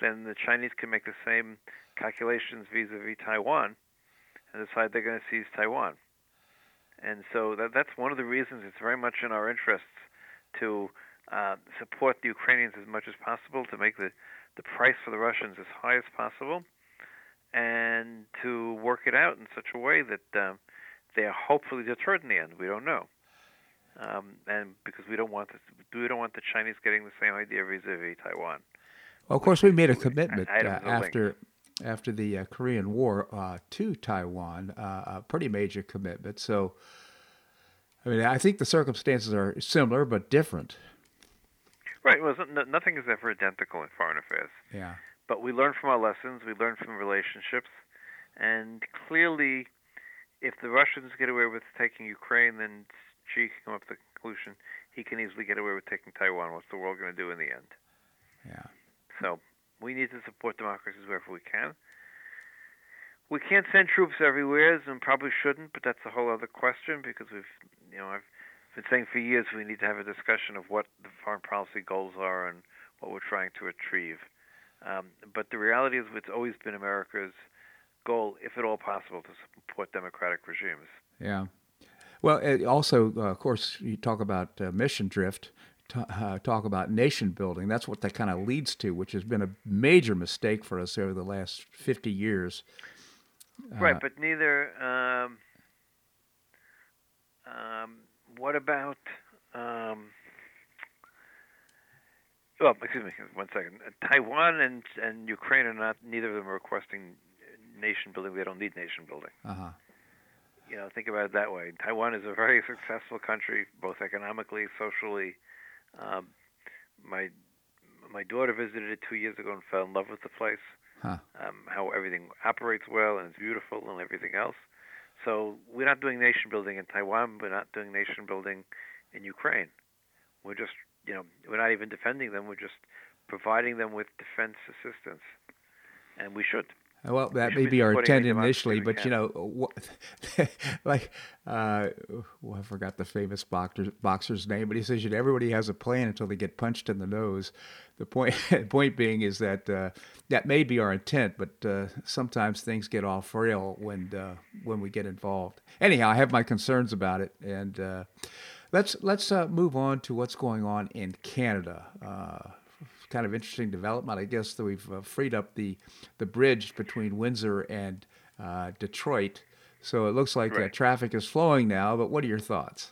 [0.00, 1.58] then the Chinese can make the same
[1.98, 3.76] calculations vis-a-vis Taiwan
[4.52, 5.94] and decide they're going to seize Taiwan.
[7.02, 9.98] And so that, that's one of the reasons it's very much in our interests
[10.60, 10.88] to
[11.32, 14.10] uh, support the Ukrainians as much as possible, to make the,
[14.56, 16.62] the price for the Russians as high as possible,
[17.52, 20.58] and to work it out in such a way that um,
[21.16, 22.54] they are hopefully deterred in the end.
[22.58, 23.06] We don't know
[24.00, 27.34] um, and because we don't want the, we don't want the Chinese getting the same
[27.34, 28.60] idea vis-a-vis Taiwan.
[29.28, 31.36] Well, of course, we made a commitment I- I uh, after
[31.84, 36.38] after the uh, Korean War uh, to Taiwan, uh, a pretty major commitment.
[36.38, 36.74] So,
[38.06, 40.76] I mean, I think the circumstances are similar but different.
[42.04, 42.22] Right.
[42.22, 42.36] Well,
[42.68, 44.50] nothing is ever identical in foreign affairs.
[44.72, 44.94] Yeah.
[45.26, 46.42] But we learn from our lessons.
[46.46, 47.70] We learn from relationships,
[48.36, 49.66] and clearly,
[50.42, 52.84] if the Russians get away with taking Ukraine, then
[53.32, 54.56] Xi can come up with the conclusion
[54.94, 56.52] he can easily get away with taking Taiwan.
[56.52, 57.70] What's the world going to do in the end?
[58.46, 58.70] Yeah.
[59.20, 59.40] So
[59.82, 61.74] we need to support democracies wherever we can.
[63.30, 67.26] We can't send troops everywhere, and probably shouldn't, but that's a whole other question because
[67.32, 67.48] we've,
[67.90, 68.26] you know, I've
[68.76, 71.80] been saying for years we need to have a discussion of what the foreign policy
[71.84, 72.62] goals are and
[73.00, 74.18] what we're trying to achieve.
[74.84, 77.32] Um, but the reality is, it's always been America's
[78.06, 80.86] goal, if at all possible, to support democratic regimes.
[81.18, 81.46] Yeah.
[82.24, 85.50] Well, also, uh, of course, you talk about uh, mission drift,
[85.88, 87.68] t- uh, talk about nation building.
[87.68, 90.96] That's what that kind of leads to, which has been a major mistake for us
[90.96, 92.62] over the last 50 years.
[93.70, 94.70] Right, uh, but neither.
[94.82, 95.38] Um,
[97.46, 97.96] um,
[98.38, 98.96] what about.
[99.54, 100.06] Um,
[102.58, 103.80] well, excuse me, one second.
[104.10, 105.96] Taiwan and and Ukraine are not.
[106.02, 107.16] Neither of them are requesting
[107.78, 108.34] nation building.
[108.34, 109.30] They don't need nation building.
[109.44, 109.70] Uh-huh
[110.68, 111.72] you know, think about it that way.
[111.82, 115.34] Taiwan is a very successful country, both economically, socially.
[115.98, 116.28] Um,
[117.02, 117.28] my
[118.12, 120.62] my daughter visited it two years ago and fell in love with the place.
[121.02, 121.18] Huh.
[121.38, 124.54] Um, how everything operates well and it's beautiful and everything else.
[125.24, 127.38] So we're not doing nation building in Taiwan.
[127.40, 128.64] We're not doing nation building
[129.12, 129.68] in Ukraine.
[130.44, 130.72] We're just,
[131.06, 132.46] you know, we're not even defending them.
[132.46, 132.78] We're just
[133.28, 135.22] providing them with defense assistance,
[136.18, 136.66] and we should.
[137.06, 139.68] Well, that may be our intent initially, but you know,
[140.84, 141.10] like,
[141.46, 141.88] uh,
[142.40, 145.68] well, I forgot the famous boxer, boxer's name, but he says, you know, everybody has
[145.68, 147.52] a plan until they get punched in the nose.
[147.98, 148.34] The point,
[148.70, 149.90] point being is that uh,
[150.30, 154.80] that may be our intent, but uh, sometimes things get off rail when uh, when
[154.80, 155.60] we get involved.
[155.82, 158.04] Anyhow, I have my concerns about it, and uh,
[158.72, 161.84] let's let's uh, move on to what's going on in Canada
[163.14, 164.18] kind of interesting development.
[164.18, 165.78] I guess that we've uh, freed up the
[166.18, 168.04] the bridge between Windsor and
[168.42, 169.44] uh, Detroit,
[169.80, 170.72] so it looks like uh, right.
[170.72, 171.96] traffic is flowing now.
[171.96, 172.90] But what are your thoughts?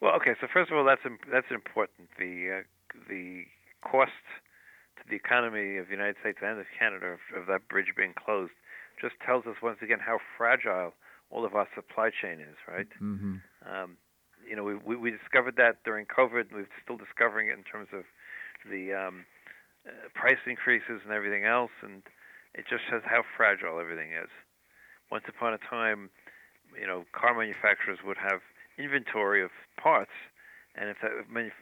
[0.00, 0.34] Well, okay.
[0.40, 2.08] So first of all, that's that's important.
[2.18, 3.44] The uh, the
[3.88, 4.10] cost
[4.96, 8.14] to the economy of the United States and of Canada of, of that bridge being
[8.18, 8.52] closed
[9.00, 10.92] just tells us once again how fragile
[11.30, 12.58] all of our supply chain is.
[12.66, 12.88] Right.
[13.00, 13.36] Mm-hmm.
[13.62, 13.96] Um,
[14.42, 17.62] you know, we, we, we discovered that during COVID, and we're still discovering it in
[17.62, 18.02] terms of
[18.68, 19.24] the um,
[19.86, 22.02] uh, price increases and everything else, and
[22.54, 24.30] it just shows how fragile everything is.
[25.10, 26.10] Once upon a time,
[26.78, 28.40] you know, car manufacturers would have
[28.78, 30.12] inventory of parts,
[30.74, 31.12] and if that,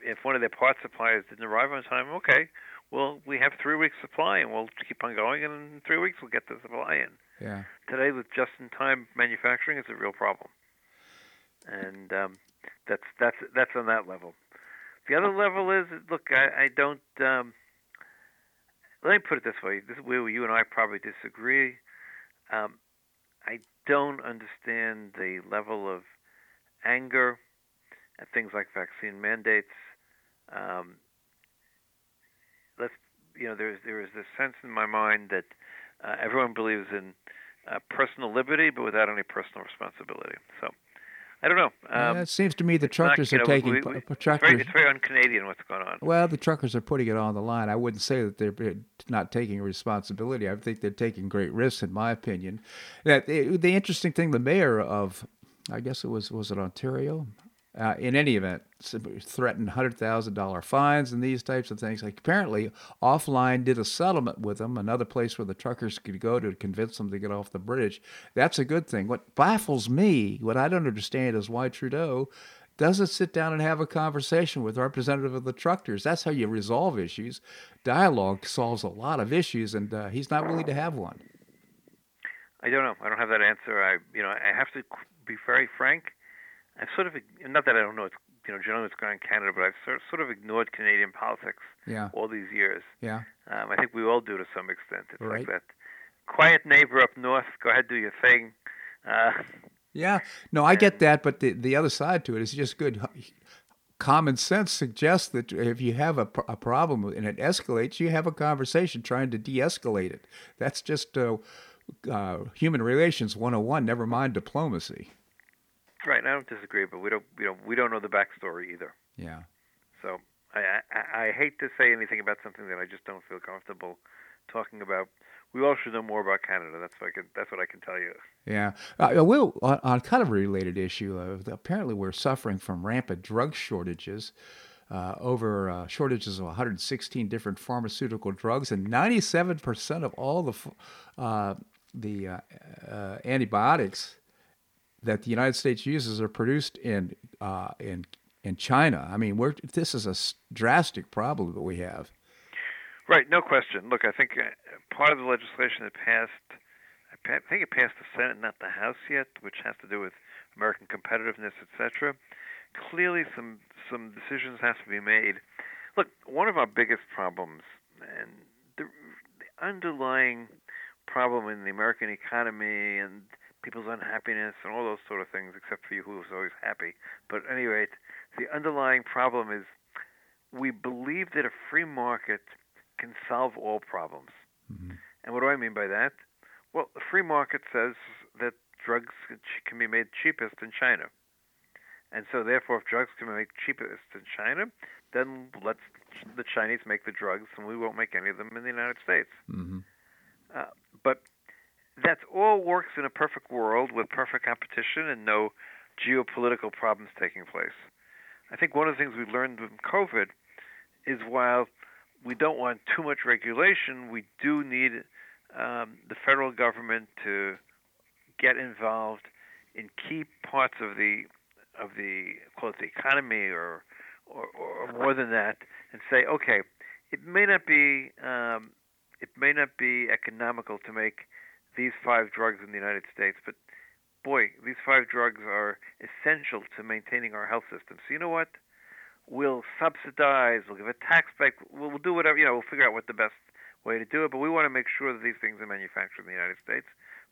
[0.05, 2.49] if one of their parts suppliers didn't arrive on time, okay,
[2.91, 6.19] well, we have three weeks supply, and we'll keep on going, and in three weeks
[6.21, 7.11] we'll get the supply in.
[7.41, 7.65] Yeah.
[7.89, 10.51] Today, with just-in-time manufacturing, it's a real problem,
[11.67, 12.39] and um,
[12.87, 14.35] that's that's that's on that level.
[15.09, 17.01] The other level is look, I, I don't.
[17.21, 17.53] Um,
[19.03, 21.75] let me put it this way: this is where you and I probably disagree.
[22.53, 22.75] Um,
[23.47, 26.03] I don't understand the level of
[26.85, 27.39] anger
[28.21, 29.73] at things like vaccine mandates.
[30.55, 30.97] Um,
[32.79, 32.93] let's,
[33.37, 35.45] you know, there's there is this sense in my mind that
[36.05, 37.15] uh, everyone believes in
[37.71, 40.37] uh, personal liberty, but without any personal responsibility.
[40.61, 40.69] So
[41.43, 41.71] I don't know.
[41.89, 44.61] Um, yeah, it seems to me the truckers not, are know, taking we, we, truckers.
[44.61, 45.99] It's very, very un-Canadian what's going on.
[46.03, 47.71] Well, the truckers are putting it on the line.
[47.71, 48.77] I wouldn't say that they're
[49.09, 50.51] not taking responsibility.
[50.51, 52.61] I think they're taking great risks, in my opinion.
[53.05, 55.27] That the interesting thing, the mayor of,
[55.71, 57.27] I guess it was was it Ontario,
[57.79, 58.63] uh, in any event,
[59.21, 62.03] threatened hundred thousand dollar fines and these types of things.
[62.03, 66.41] Like apparently, offline did a settlement with them, another place where the truckers could go
[66.41, 68.03] to convince them to get off the bridge.
[68.35, 69.07] That's a good thing.
[69.07, 72.29] What baffles me, what I don't understand, is why Trudeau
[72.77, 76.03] doesn't sit down and have a conversation with a representative of the truckers.
[76.03, 77.43] That's how you resolve issues.
[77.85, 81.21] Dialogue solves a lot of issues, and uh, he's not willing to have one.
[82.63, 82.95] I don't know.
[83.03, 83.83] I don't have that answer.
[83.83, 84.83] I, you know, I have to
[85.27, 86.05] be very frank.
[86.81, 87.15] I've sort of
[87.47, 88.15] not that I don't know it's
[88.49, 91.13] you know generally what's going on in Canada, but I've sort sort of ignored Canadian
[91.13, 92.09] politics yeah.
[92.15, 92.83] all these years.
[93.03, 95.07] Yeah, um, I think we all do to some extent.
[95.13, 95.41] It's right.
[95.41, 95.63] like that
[96.27, 97.45] quiet neighbor up north.
[97.63, 98.53] Go ahead, do your thing.
[99.07, 99.33] Uh,
[99.93, 100.21] yeah,
[100.53, 103.07] no, I get that, but the the other side to it is just good.
[103.99, 108.27] Common sense suggests that if you have a, a problem and it escalates, you have
[108.27, 110.25] a conversation trying to de-escalate it.
[110.59, 111.37] That's just uh,
[112.11, 113.85] uh, human relations 101.
[113.85, 115.11] Never mind diplomacy.
[116.07, 118.95] Right, I don't disagree, but we don't, you know, we don't know the backstory either.
[119.17, 119.41] Yeah.
[120.03, 120.19] So
[120.55, 123.99] I, I, I hate to say anything about something that I just don't feel comfortable
[124.51, 125.09] talking about.
[125.53, 126.79] We all should know more about Canada.
[126.81, 127.25] That's what I can.
[127.35, 128.13] That's what I can tell you.
[128.47, 128.73] Yeah.
[128.99, 131.19] Uh, will on, on, kind of a related issue.
[131.19, 134.33] Uh, apparently, we're suffering from rampant drug shortages.
[134.91, 140.53] Uh, over uh, shortages of 116 different pharmaceutical drugs, and 97% of all the
[141.17, 141.55] uh,
[141.95, 142.39] the uh,
[142.89, 144.17] uh, antibiotics
[145.03, 148.05] that the United States uses are produced in uh, in
[148.43, 149.09] in China.
[149.11, 150.15] I mean, we're this is a
[150.53, 152.11] drastic problem that we have.
[153.09, 153.89] Right, no question.
[153.89, 154.55] Look, I think uh,
[154.95, 156.47] part of the legislation that passed,
[157.27, 160.13] I think it passed the Senate, not the House yet, which has to do with
[160.57, 162.15] American competitiveness, etc.
[162.91, 163.59] Clearly, some
[163.91, 165.37] some decisions have to be made.
[165.97, 167.63] Look, one of our biggest problems,
[168.01, 168.31] and
[168.79, 170.47] the, the underlying
[171.07, 173.23] problem in the American economy and
[173.63, 176.95] people's unhappiness and all those sort of things, except for you who is always happy.
[177.29, 177.91] But at any rate,
[178.39, 179.65] the underlying problem is
[180.53, 182.41] we believe that a free market
[182.99, 184.31] can solve all problems.
[184.73, 184.97] Mm-hmm.
[185.25, 186.13] And what do I mean by that?
[186.73, 187.95] Well, the free market says
[188.41, 189.15] that drugs
[189.67, 191.05] can be made cheapest in China.
[192.13, 194.67] And so, therefore, if drugs can be made cheapest in China,
[195.13, 195.81] then let's
[196.37, 198.97] the Chinese make the drugs, and we won't make any of them in the United
[199.03, 199.31] States.
[199.51, 199.79] Mm-hmm.
[200.55, 201.23] Uh, but
[202.05, 205.51] that all works in a perfect world with perfect competition and no
[205.99, 207.77] geopolitical problems taking place.
[208.51, 210.27] I think one of the things we learned from COVID
[211.07, 211.67] is while
[212.25, 214.93] we don't want too much regulation, we do need
[215.59, 217.57] um, the federal government to
[218.39, 219.23] get involved
[219.75, 221.23] in key parts of the
[221.81, 223.83] of the the economy or,
[224.27, 225.57] or or more than that,
[225.93, 226.61] and say, okay,
[227.11, 228.71] it may not be um,
[229.21, 231.27] it may not be economical to make
[231.77, 233.55] these five drugs in the United States, but
[234.25, 237.99] boy, these five drugs are essential to maintaining our health system.
[238.07, 238.49] So you know what?
[239.29, 240.67] We'll subsidize.
[240.67, 241.55] We'll give a tax break.
[241.71, 242.37] We'll, we'll do whatever.
[242.37, 243.39] You know, we'll figure out what the best
[243.85, 244.33] way to do it.
[244.33, 246.87] But we want to make sure that these things are manufactured in the United States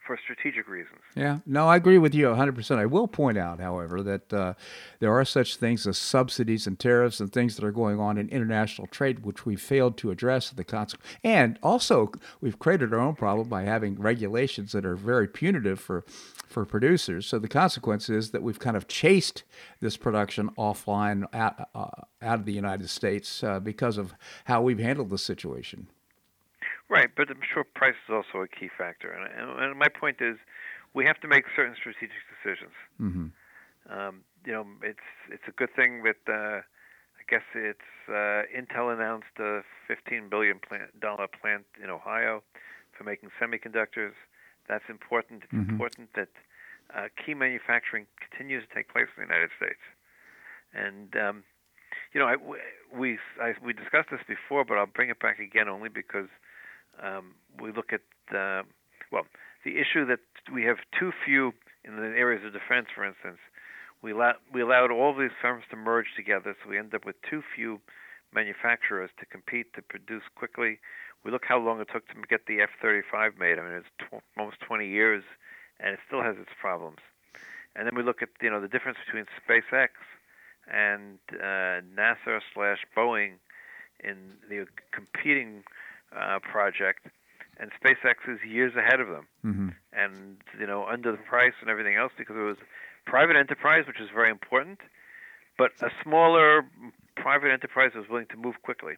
[0.08, 1.00] for strategic reasons.
[1.14, 2.78] Yeah, no, I agree with you 100%.
[2.78, 4.54] I will point out, however, that uh,
[5.00, 8.26] there are such things as subsidies and tariffs and things that are going on in
[8.30, 11.06] international trade, which we failed to address the consequence.
[11.22, 16.04] And also, we've created our own problem by having regulations that are very punitive for
[16.48, 17.26] for producers.
[17.26, 19.42] So the consequence is that we've kind of chased
[19.80, 21.88] this production offline out, uh,
[22.22, 24.14] out of the United States uh, because of
[24.46, 25.88] how we've handled the situation.
[26.88, 30.36] Right, but I'm sure price is also a key factor, and, and my point is,
[30.94, 32.72] we have to make certain strategic decisions.
[33.00, 33.28] Mm-hmm.
[33.92, 38.92] Um, you know, it's it's a good thing that uh, I guess it's uh, Intel
[38.92, 42.42] announced a 15 billion plant, dollar plant in Ohio
[42.96, 44.16] for making semiconductors.
[44.66, 45.44] That's important.
[45.44, 45.70] It's mm-hmm.
[45.70, 46.32] important that
[46.96, 49.84] uh, key manufacturing continues to take place in the United States,
[50.72, 51.44] and um,
[52.12, 52.36] you know, I,
[52.96, 56.28] we I, we discussed this before, but I'll bring it back again only because
[57.02, 58.02] um, we look at
[59.12, 59.26] well
[59.64, 60.20] the issue that
[60.52, 61.52] we have too few
[61.84, 63.38] in the areas of defense, for instance.
[64.00, 67.16] We, allow, we allowed all these firms to merge together, so we end up with
[67.28, 67.80] too few
[68.32, 70.78] manufacturers to compete to produce quickly.
[71.24, 73.58] We look how long it took to get the F-35 made.
[73.58, 75.24] I mean, it's tw- almost 20 years,
[75.80, 76.98] and it still has its problems.
[77.74, 79.88] And then we look at you know the difference between SpaceX
[80.70, 83.34] and uh, NASA slash Boeing
[84.02, 84.16] in
[84.48, 85.64] the competing
[86.16, 87.06] uh, project,
[87.58, 89.26] and SpaceX is years ahead of them.
[89.44, 89.68] Mm-hmm.
[89.92, 92.56] And you know, under the price and everything else, because it was
[93.06, 94.80] private enterprise, which is very important,
[95.56, 96.64] but a smaller
[97.16, 98.94] private enterprise was willing to move quickly.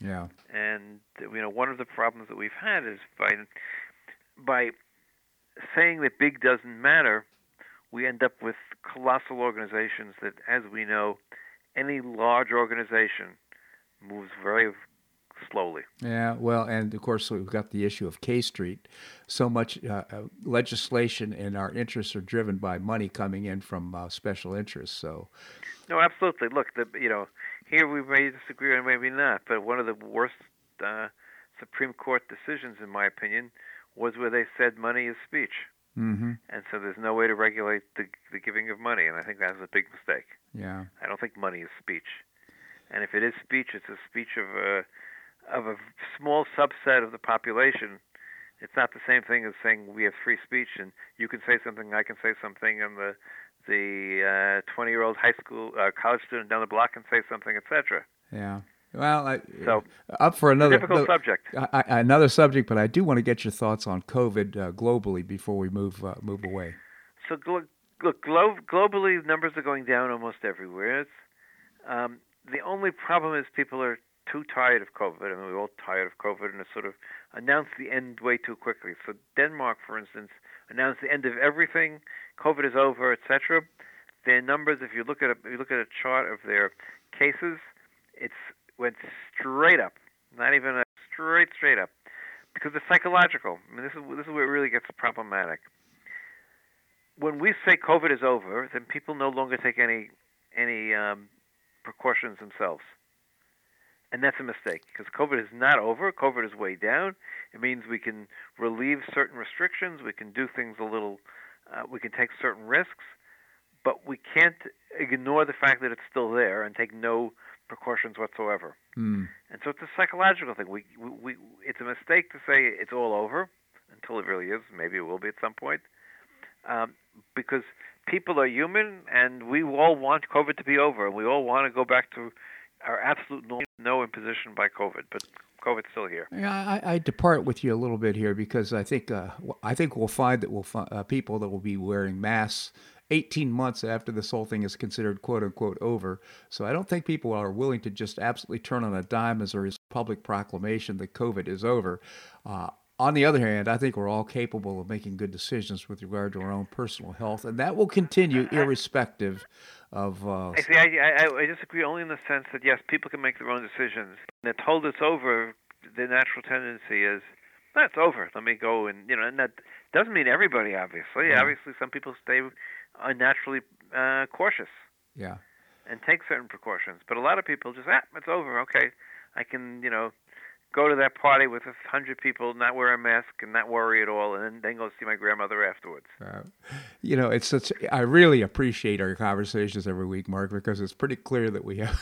[0.00, 0.28] Yeah.
[0.52, 3.34] And you know, one of the problems that we've had is by
[4.36, 4.70] by
[5.74, 7.24] saying that big doesn't matter,
[7.92, 11.18] we end up with colossal organizations that, as we know,
[11.76, 13.38] any large organization
[14.02, 14.72] moves very
[15.50, 15.82] slowly.
[16.00, 18.88] Yeah, well, and of course we've got the issue of K Street.
[19.26, 23.94] So much uh, uh, legislation and our interests are driven by money coming in from
[23.94, 24.96] uh, special interests.
[24.96, 25.28] So,
[25.88, 26.48] no, absolutely.
[26.48, 27.28] Look, the you know
[27.68, 30.34] here we may disagree and maybe not, but one of the worst
[30.84, 31.08] uh,
[31.58, 33.50] Supreme Court decisions, in my opinion,
[33.96, 35.54] was where they said money is speech.
[35.98, 36.32] Mm-hmm.
[36.50, 39.38] And so there's no way to regulate the, the giving of money, and I think
[39.38, 40.26] that's a big mistake.
[40.52, 40.86] Yeah.
[41.00, 42.26] I don't think money is speech.
[42.90, 44.84] And if it is speech, it's a speech of a
[45.52, 45.76] of a
[46.18, 48.00] small subset of the population,
[48.60, 51.58] it's not the same thing as saying we have free speech and you can say
[51.64, 53.14] something, I can say something, and the
[53.66, 57.22] the uh, 20 year old high school uh, college student down the block can say
[57.30, 58.04] something, etc.
[58.30, 58.60] Yeah.
[58.92, 59.82] Well, I, so
[60.20, 61.48] up for another difficult subject.
[61.56, 64.70] I, I, another subject, but I do want to get your thoughts on COVID uh,
[64.70, 66.74] globally before we move uh, move away.
[67.28, 67.36] So,
[68.04, 71.06] look, glo- globally, numbers are going down almost everywhere.
[71.88, 72.18] Um,
[72.52, 73.98] the only problem is people are
[74.30, 75.20] too tired of COVID.
[75.20, 76.94] Mean, we're all tired of COVID, and it sort of
[77.34, 78.92] announced the end way too quickly.
[79.06, 80.30] So Denmark, for instance,
[80.70, 82.00] announced the end of everything.
[82.42, 83.62] COVID is over, etc.
[84.26, 86.72] Their numbers, if you look at a, you look at a chart of their
[87.16, 87.58] cases,
[88.14, 88.34] it's
[88.78, 88.96] went
[89.38, 89.94] straight up.
[90.36, 91.90] Not even a straight straight up,
[92.54, 93.58] because it's psychological.
[93.70, 95.60] I mean, this is this is where it really gets problematic.
[97.18, 100.08] When we say COVID is over, then people no longer take any
[100.56, 101.28] any um,
[101.84, 102.82] precautions themselves
[104.12, 106.12] and that's a mistake because COVID is not over.
[106.12, 107.16] COVID is way down.
[107.52, 108.26] It means we can
[108.58, 110.00] relieve certain restrictions.
[110.04, 111.18] We can do things a little.
[111.72, 113.04] Uh, we can take certain risks,
[113.84, 114.56] but we can't
[114.98, 117.32] ignore the fact that it's still there and take no
[117.68, 118.76] precautions whatsoever.
[118.96, 119.28] Mm.
[119.50, 120.68] And so it's a psychological thing.
[120.68, 121.36] We, we, we
[121.66, 123.48] it's a mistake to say it's all over
[123.92, 124.60] until it really is.
[124.76, 125.80] Maybe it will be at some point,
[126.68, 126.94] um,
[127.34, 127.62] because
[128.06, 131.66] people are human, and we all want COVID to be over, and we all want
[131.66, 132.30] to go back to
[132.86, 135.04] our absolute no, no imposition by COVID.
[135.10, 135.22] But
[135.64, 136.28] COVID's still here.
[136.32, 139.28] Yeah, I, I, depart with you a little bit here because I think uh,
[139.62, 142.72] I think we'll find that we'll find uh, people that will be wearing masks
[143.10, 146.20] 18 months after this whole thing is considered quote unquote over.
[146.48, 149.54] So I don't think people are willing to just absolutely turn on a dime as
[149.54, 152.00] a public proclamation that COVID is over.
[152.44, 152.68] Uh,
[152.98, 156.32] on the other hand, I think we're all capable of making good decisions with regard
[156.34, 159.44] to our own personal health, and that will continue irrespective
[159.94, 160.26] of.
[160.26, 160.74] Uh, I see.
[160.76, 163.62] I, I, I disagree only in the sense that yes, people can make their own
[163.62, 164.18] decisions.
[164.42, 165.54] They're told it's over.
[165.96, 167.22] The natural tendency is
[167.74, 168.30] that's over.
[168.34, 169.52] Let me go and you know, and that
[169.92, 170.74] doesn't mean everybody.
[170.74, 171.40] Obviously, yeah.
[171.40, 172.40] obviously, some people stay
[173.02, 173.60] unnaturally
[173.96, 174.72] uh, cautious.
[175.16, 175.36] Yeah.
[175.88, 178.58] And take certain precautions, but a lot of people just ah, it's over.
[178.60, 178.88] Okay,
[179.36, 180.12] I can you know
[180.74, 184.02] go to that party with a hundred people, not wear a mask, and not worry
[184.02, 186.06] at all, and then, go see my grandmother afterwards.
[186.20, 186.40] Uh,
[187.02, 187.72] you know, it's such.
[187.92, 192.00] I really appreciate our conversations every week, Mark, because it's pretty clear that we have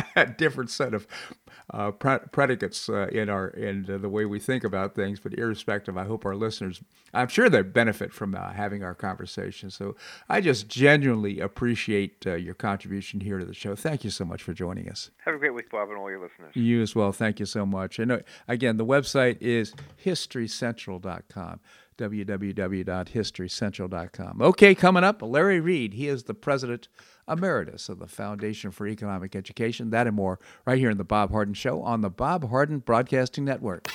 [0.38, 1.06] different set of
[1.70, 5.20] uh, predicates uh, in our in uh, the way we think about things.
[5.20, 6.82] But irrespective, I hope our listeners,
[7.14, 9.70] I'm sure they benefit from uh, having our conversation.
[9.70, 9.96] So
[10.28, 13.74] I just genuinely appreciate uh, your contribution here to the show.
[13.74, 15.10] Thank you so much for joining us.
[15.24, 16.54] Have a great week, Bob, and all your listeners.
[16.54, 17.12] You as well.
[17.12, 17.98] Thank you so much.
[17.98, 18.18] And uh,
[18.48, 19.74] again, the website is
[20.04, 21.60] historycentral.com
[21.98, 24.42] www.historycentral.com.
[24.42, 25.94] Okay, coming up, Larry Reed.
[25.94, 26.88] He is the president
[27.28, 29.90] emeritus of the Foundation for Economic Education.
[29.90, 33.44] That and more right here in the Bob Harden Show on the Bob Harden Broadcasting
[33.44, 33.88] Network.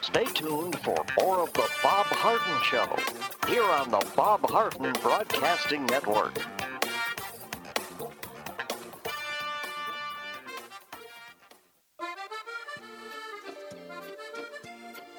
[0.00, 2.86] Stay tuned for more of the Bob Harden Show
[3.48, 6.34] here on the Bob Harden Broadcasting Network.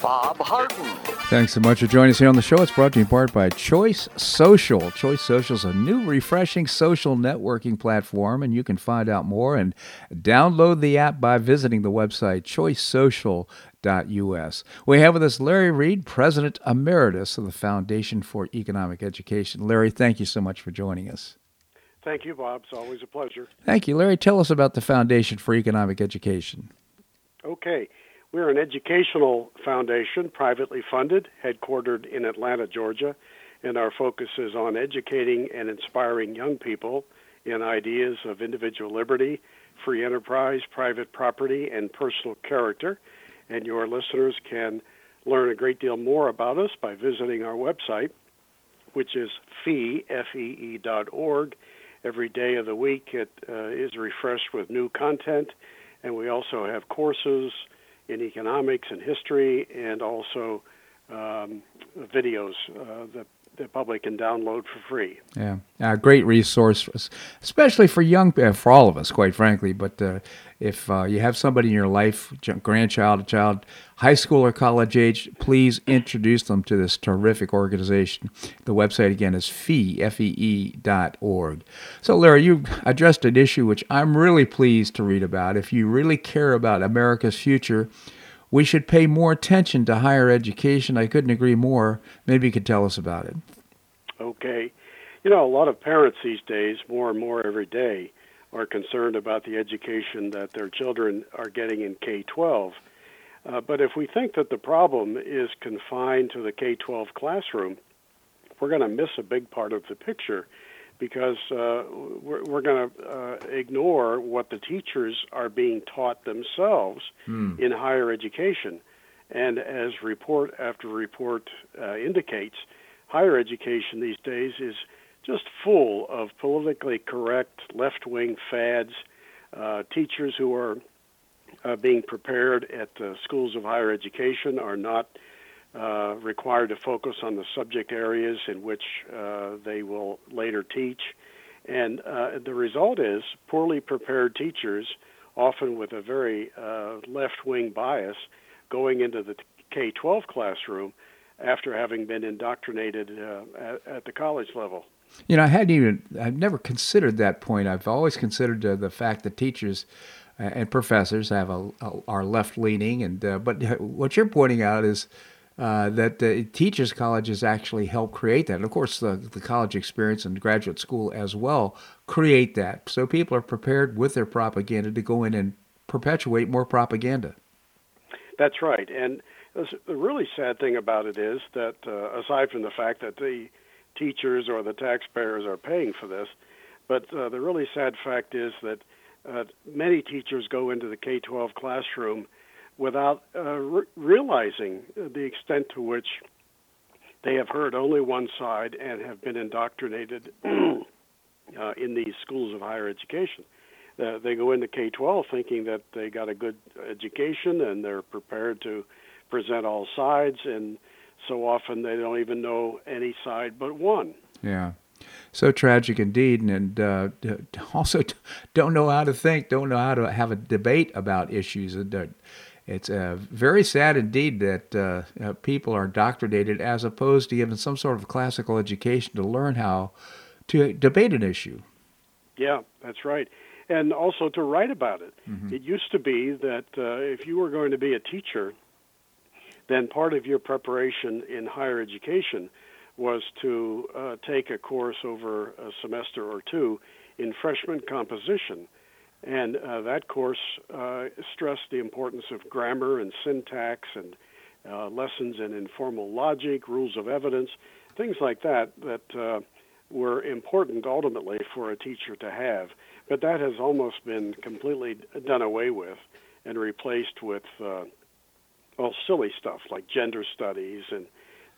[0.00, 0.96] Bob Harden.
[1.28, 2.60] Thanks so much for joining us here on the show.
[2.62, 4.90] It's brought to you in part by Choice Social.
[4.92, 9.56] Choice Social is a new, refreshing social networking platform, and you can find out more
[9.56, 9.74] and
[10.12, 14.64] download the app by visiting the website choicesocial.us.
[14.86, 19.66] We have with us Larry Reed, President Emeritus of the Foundation for Economic Education.
[19.66, 21.36] Larry, thank you so much for joining us.
[22.02, 22.62] Thank you, Bob.
[22.64, 23.48] It's always a pleasure.
[23.66, 23.96] Thank you.
[23.96, 26.70] Larry, tell us about the Foundation for Economic Education.
[27.44, 27.88] Okay.
[28.30, 33.16] We're an educational foundation, privately funded, headquartered in Atlanta, Georgia,
[33.62, 37.06] and our focus is on educating and inspiring young people
[37.46, 39.40] in ideas of individual liberty,
[39.82, 43.00] free enterprise, private property, and personal character.
[43.48, 44.82] And your listeners can
[45.24, 48.10] learn a great deal more about us by visiting our website,
[48.92, 49.30] which is
[49.64, 51.56] fee, F-E-E dot org.
[52.04, 55.48] Every day of the week it uh, is refreshed with new content,
[56.02, 57.52] and we also have courses
[58.08, 60.62] in economics and history, and also
[61.10, 61.62] um,
[62.14, 63.26] videos uh, that
[63.58, 65.20] the public can download for free.
[65.36, 66.88] Yeah, a great resource,
[67.42, 69.72] especially for young, uh, for all of us, quite frankly.
[69.72, 70.20] But uh,
[70.60, 72.32] if uh, you have somebody in your life,
[72.62, 78.30] grandchild, a child, high school or college age, please introduce them to this terrific organization.
[78.64, 81.64] The website again is fee, F-E-E dot org.
[82.00, 85.56] So, Larry, you addressed an issue which I'm really pleased to read about.
[85.56, 87.88] If you really care about America's future,
[88.50, 90.96] we should pay more attention to higher education.
[90.96, 92.00] I couldn't agree more.
[92.26, 93.36] Maybe you could tell us about it.
[94.20, 94.72] Okay.
[95.24, 98.12] You know, a lot of parents these days, more and more every day,
[98.52, 102.72] are concerned about the education that their children are getting in K 12.
[103.44, 107.76] Uh, but if we think that the problem is confined to the K 12 classroom,
[108.60, 110.46] we're going to miss a big part of the picture
[110.98, 111.84] because uh,
[112.22, 117.58] we're, we're going to uh, ignore what the teachers are being taught themselves mm.
[117.58, 118.80] in higher education.
[119.30, 121.48] And as report after report
[121.80, 122.56] uh, indicates,
[123.06, 124.74] higher education these days is
[125.24, 128.92] just full of politically correct left wing fads,
[129.56, 130.78] uh, teachers who are
[131.64, 135.08] uh, being prepared at uh, schools of higher education are not
[135.78, 138.82] uh, required to focus on the subject areas in which
[139.14, 141.00] uh, they will later teach.
[141.66, 144.88] And uh, the result is poorly prepared teachers,
[145.36, 148.16] often with a very uh, left wing bias,
[148.70, 149.36] going into the
[149.70, 150.92] K 12 classroom
[151.38, 154.84] after having been indoctrinated uh, at, at, the college level.
[155.28, 157.68] You know, I hadn't even, I've never considered that point.
[157.68, 159.86] I've always considered the fact that teachers
[160.38, 165.08] and professors have a, a are left leaning, and but what you're pointing out is
[165.58, 168.54] uh, that the teachers colleges actually help create that.
[168.54, 172.88] And of course, the, the college experience and graduate school as well create that.
[172.88, 175.54] So people are prepared with their propaganda to go in and
[175.88, 177.34] perpetuate more propaganda.
[178.38, 178.88] That's right.
[178.88, 179.20] And
[179.54, 183.48] the really sad thing about it is that, uh, aside from the fact that the
[183.96, 186.28] teachers or the taxpayers are paying for this,
[186.86, 188.78] but uh, the really sad fact is that
[189.28, 192.26] uh, many teachers go into the K 12 classroom
[192.78, 196.06] without uh, re- realizing the extent to which
[197.24, 202.60] they have heard only one side and have been indoctrinated uh, in these schools of
[202.60, 203.44] higher education.
[203.98, 206.56] Uh, they go into K 12 thinking that they got a good
[206.88, 208.84] education and they're prepared to
[209.28, 210.78] present all sides, and
[211.26, 214.14] so often they don't even know any side but one.
[214.42, 214.72] Yeah.
[215.32, 217.08] So tragic indeed, and uh,
[217.74, 218.02] also
[218.54, 221.76] don't know how to think, don't know how to have a debate about issues.
[221.76, 222.06] Uh,
[222.68, 227.56] it's uh, very sad indeed that uh, uh, people are indoctrinated as opposed to given
[227.56, 229.92] some sort of classical education to learn how
[230.48, 231.62] to debate an issue.
[232.36, 233.26] Yeah, that's right.
[233.70, 235.14] And also to write about it.
[235.28, 235.54] Mm-hmm.
[235.54, 238.52] It used to be that uh, if you were going to be a teacher,
[239.68, 242.50] then part of your preparation in higher education
[242.98, 246.80] was to uh, take a course over a semester or two
[247.16, 248.68] in freshman composition
[249.22, 250.38] and uh, that course
[250.72, 254.16] uh, stressed the importance of grammar and syntax and
[254.68, 257.50] uh, lessons in informal logic, rules of evidence,
[257.96, 259.40] things like that, that uh,
[259.90, 262.68] were important ultimately for a teacher to have.
[263.08, 264.96] But that has almost been completely
[265.26, 265.98] done away with
[266.44, 267.84] and replaced with, uh,
[268.78, 271.06] well, silly stuff like gender studies and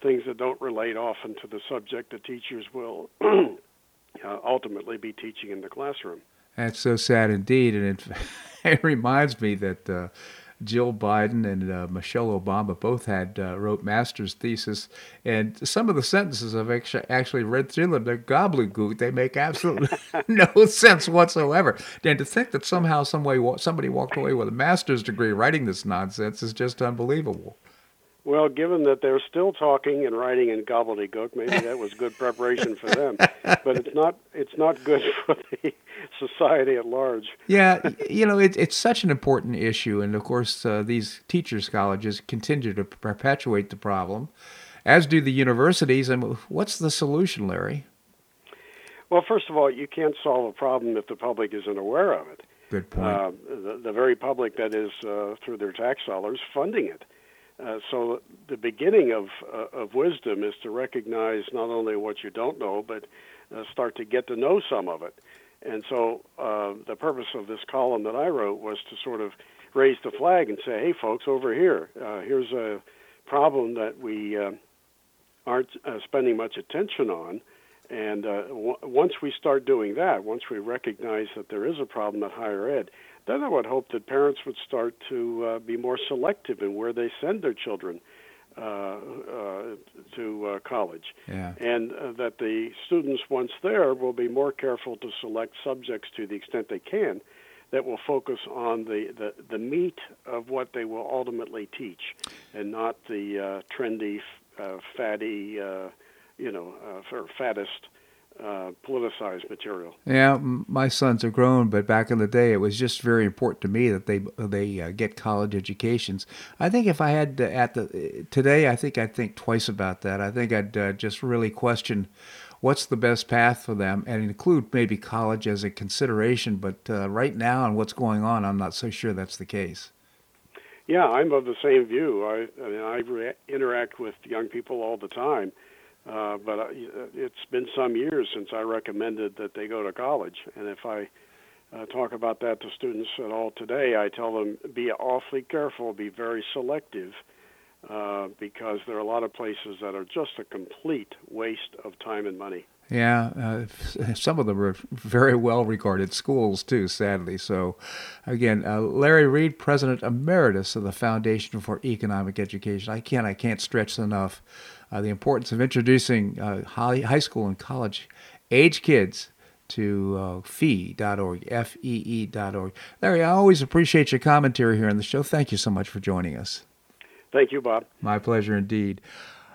[0.03, 5.51] things that don't relate often to the subject that teachers will uh, ultimately be teaching
[5.51, 6.21] in the classroom.
[6.61, 8.05] That's so sad indeed, and it,
[8.65, 10.09] it reminds me that uh,
[10.63, 14.91] Jill Biden and uh, Michelle Obama both had uh, wrote master's thesis,
[15.25, 18.05] and some of the sentences I've actually, actually read through them.
[18.05, 18.99] They're gobbledygook.
[18.99, 19.97] They make absolutely
[20.29, 21.79] no sense whatsoever.
[22.05, 25.65] And to think that somehow, some way, somebody walked away with a master's degree writing
[25.65, 27.57] this nonsense is just unbelievable.
[28.31, 32.77] Well, given that they're still talking and writing in gobbledygook, maybe that was good preparation
[32.77, 33.19] for them.
[33.65, 34.17] But it's not.
[34.33, 35.75] It's not good for the
[36.21, 37.27] society at large.
[37.49, 41.69] Yeah, you know, it, it's such an important issue, and of course, uh, these teachers'
[41.69, 44.29] colleges continue to perpetuate the problem,
[44.85, 46.09] as do the universities.
[46.09, 47.87] And what's the solution, Larry?
[49.11, 52.29] Well, first of all, you can't solve a problem if the public isn't aware of
[52.29, 52.43] it.
[52.71, 53.07] Good point.
[53.07, 57.03] Uh, the, the very public that is, uh, through their tax dollars, funding it.
[57.63, 62.31] Uh, so the beginning of uh, of wisdom is to recognize not only what you
[62.31, 63.07] don't know, but
[63.55, 65.19] uh, start to get to know some of it.
[65.63, 69.33] And so uh, the purpose of this column that I wrote was to sort of
[69.75, 72.81] raise the flag and say, hey, folks, over here, uh, here's a
[73.27, 74.53] problem that we uh,
[75.47, 75.69] aren't
[76.05, 77.41] spending much attention on.
[77.91, 82.23] And w- once we start doing that, once we recognize that there is a problem
[82.23, 82.91] at higher ed,
[83.31, 86.93] then I would hope that parents would start to uh, be more selective in where
[86.93, 88.01] they send their children
[88.59, 89.63] uh, uh,
[90.17, 91.55] to uh, college, Yeah.
[91.61, 96.27] and uh, that the students, once there, will be more careful to select subjects to
[96.27, 97.21] the extent they can
[97.71, 102.17] that will focus on the, the, the meat of what they will ultimately teach,
[102.53, 104.19] and not the uh, trendy,
[104.59, 105.89] uh, fatty, uh,
[106.37, 107.87] you know, uh, or fattest
[108.43, 109.95] uh, politicized material.
[110.07, 113.61] Yeah, my sons are grown, but back in the day, it was just very important
[113.63, 116.27] to me that they they uh, get college educations.
[116.59, 120.01] I think if I had to, at the today, I think I'd think twice about
[120.03, 120.21] that.
[120.21, 122.09] I think I'd uh, just really question
[122.61, 126.57] what's the best path for them, and include maybe college as a consideration.
[126.57, 129.93] But uh, right now, and what's going on, I'm not so sure that's the case.
[130.87, 132.25] Yeah, I'm of the same view.
[132.25, 135.53] I, I mean, I re- interact with young people all the time,
[136.09, 140.37] uh, but it's been some years since I recommended that they go to college.
[140.57, 141.09] And if I
[141.73, 145.93] uh, talk about that to students at all today, I tell them be awfully careful,
[145.93, 147.13] be very selective,
[147.89, 151.99] uh, because there are a lot of places that are just a complete waste of
[151.99, 152.67] time and money.
[152.91, 153.67] Yeah,
[153.99, 157.39] uh, some of them are very well regarded schools too, sadly.
[157.39, 157.77] So,
[158.27, 162.93] again, uh, Larry Reed, President Emeritus of the Foundation for Economic Education.
[162.93, 164.43] I can't, I can't stress enough
[164.93, 168.09] the importance of introducing uh, high, high school and college
[168.51, 169.31] age kids
[169.69, 172.73] to uh, fee.org, F-E-E.org.
[173.01, 175.23] Larry, I always appreciate your commentary here on the show.
[175.23, 176.65] Thank you so much for joining us.
[177.33, 177.85] Thank you, Bob.
[178.01, 179.01] My pleasure indeed.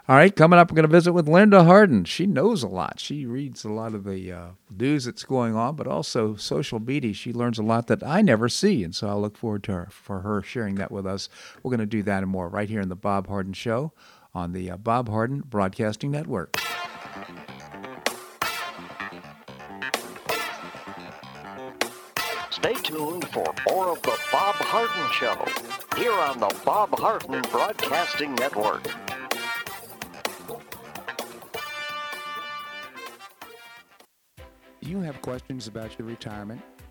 [0.07, 2.05] All right, coming up, we're going to visit with Linda Harden.
[2.05, 2.99] She knows a lot.
[2.99, 7.11] She reads a lot of the uh, news that's going on, but also social media.
[7.11, 9.87] She learns a lot that I never see, and so I look forward to her,
[9.89, 11.27] for her sharing that with us.
[11.63, 13.93] We're going to do that and more right here in the Bob Harden Show
[14.35, 16.57] on the uh, Bob Harden Broadcasting Network.
[22.51, 25.45] Stay tuned for more of the Bob Harden Show
[25.97, 28.83] here on the Bob Harden Broadcasting Network.
[34.81, 36.61] Do you have questions about your retirement?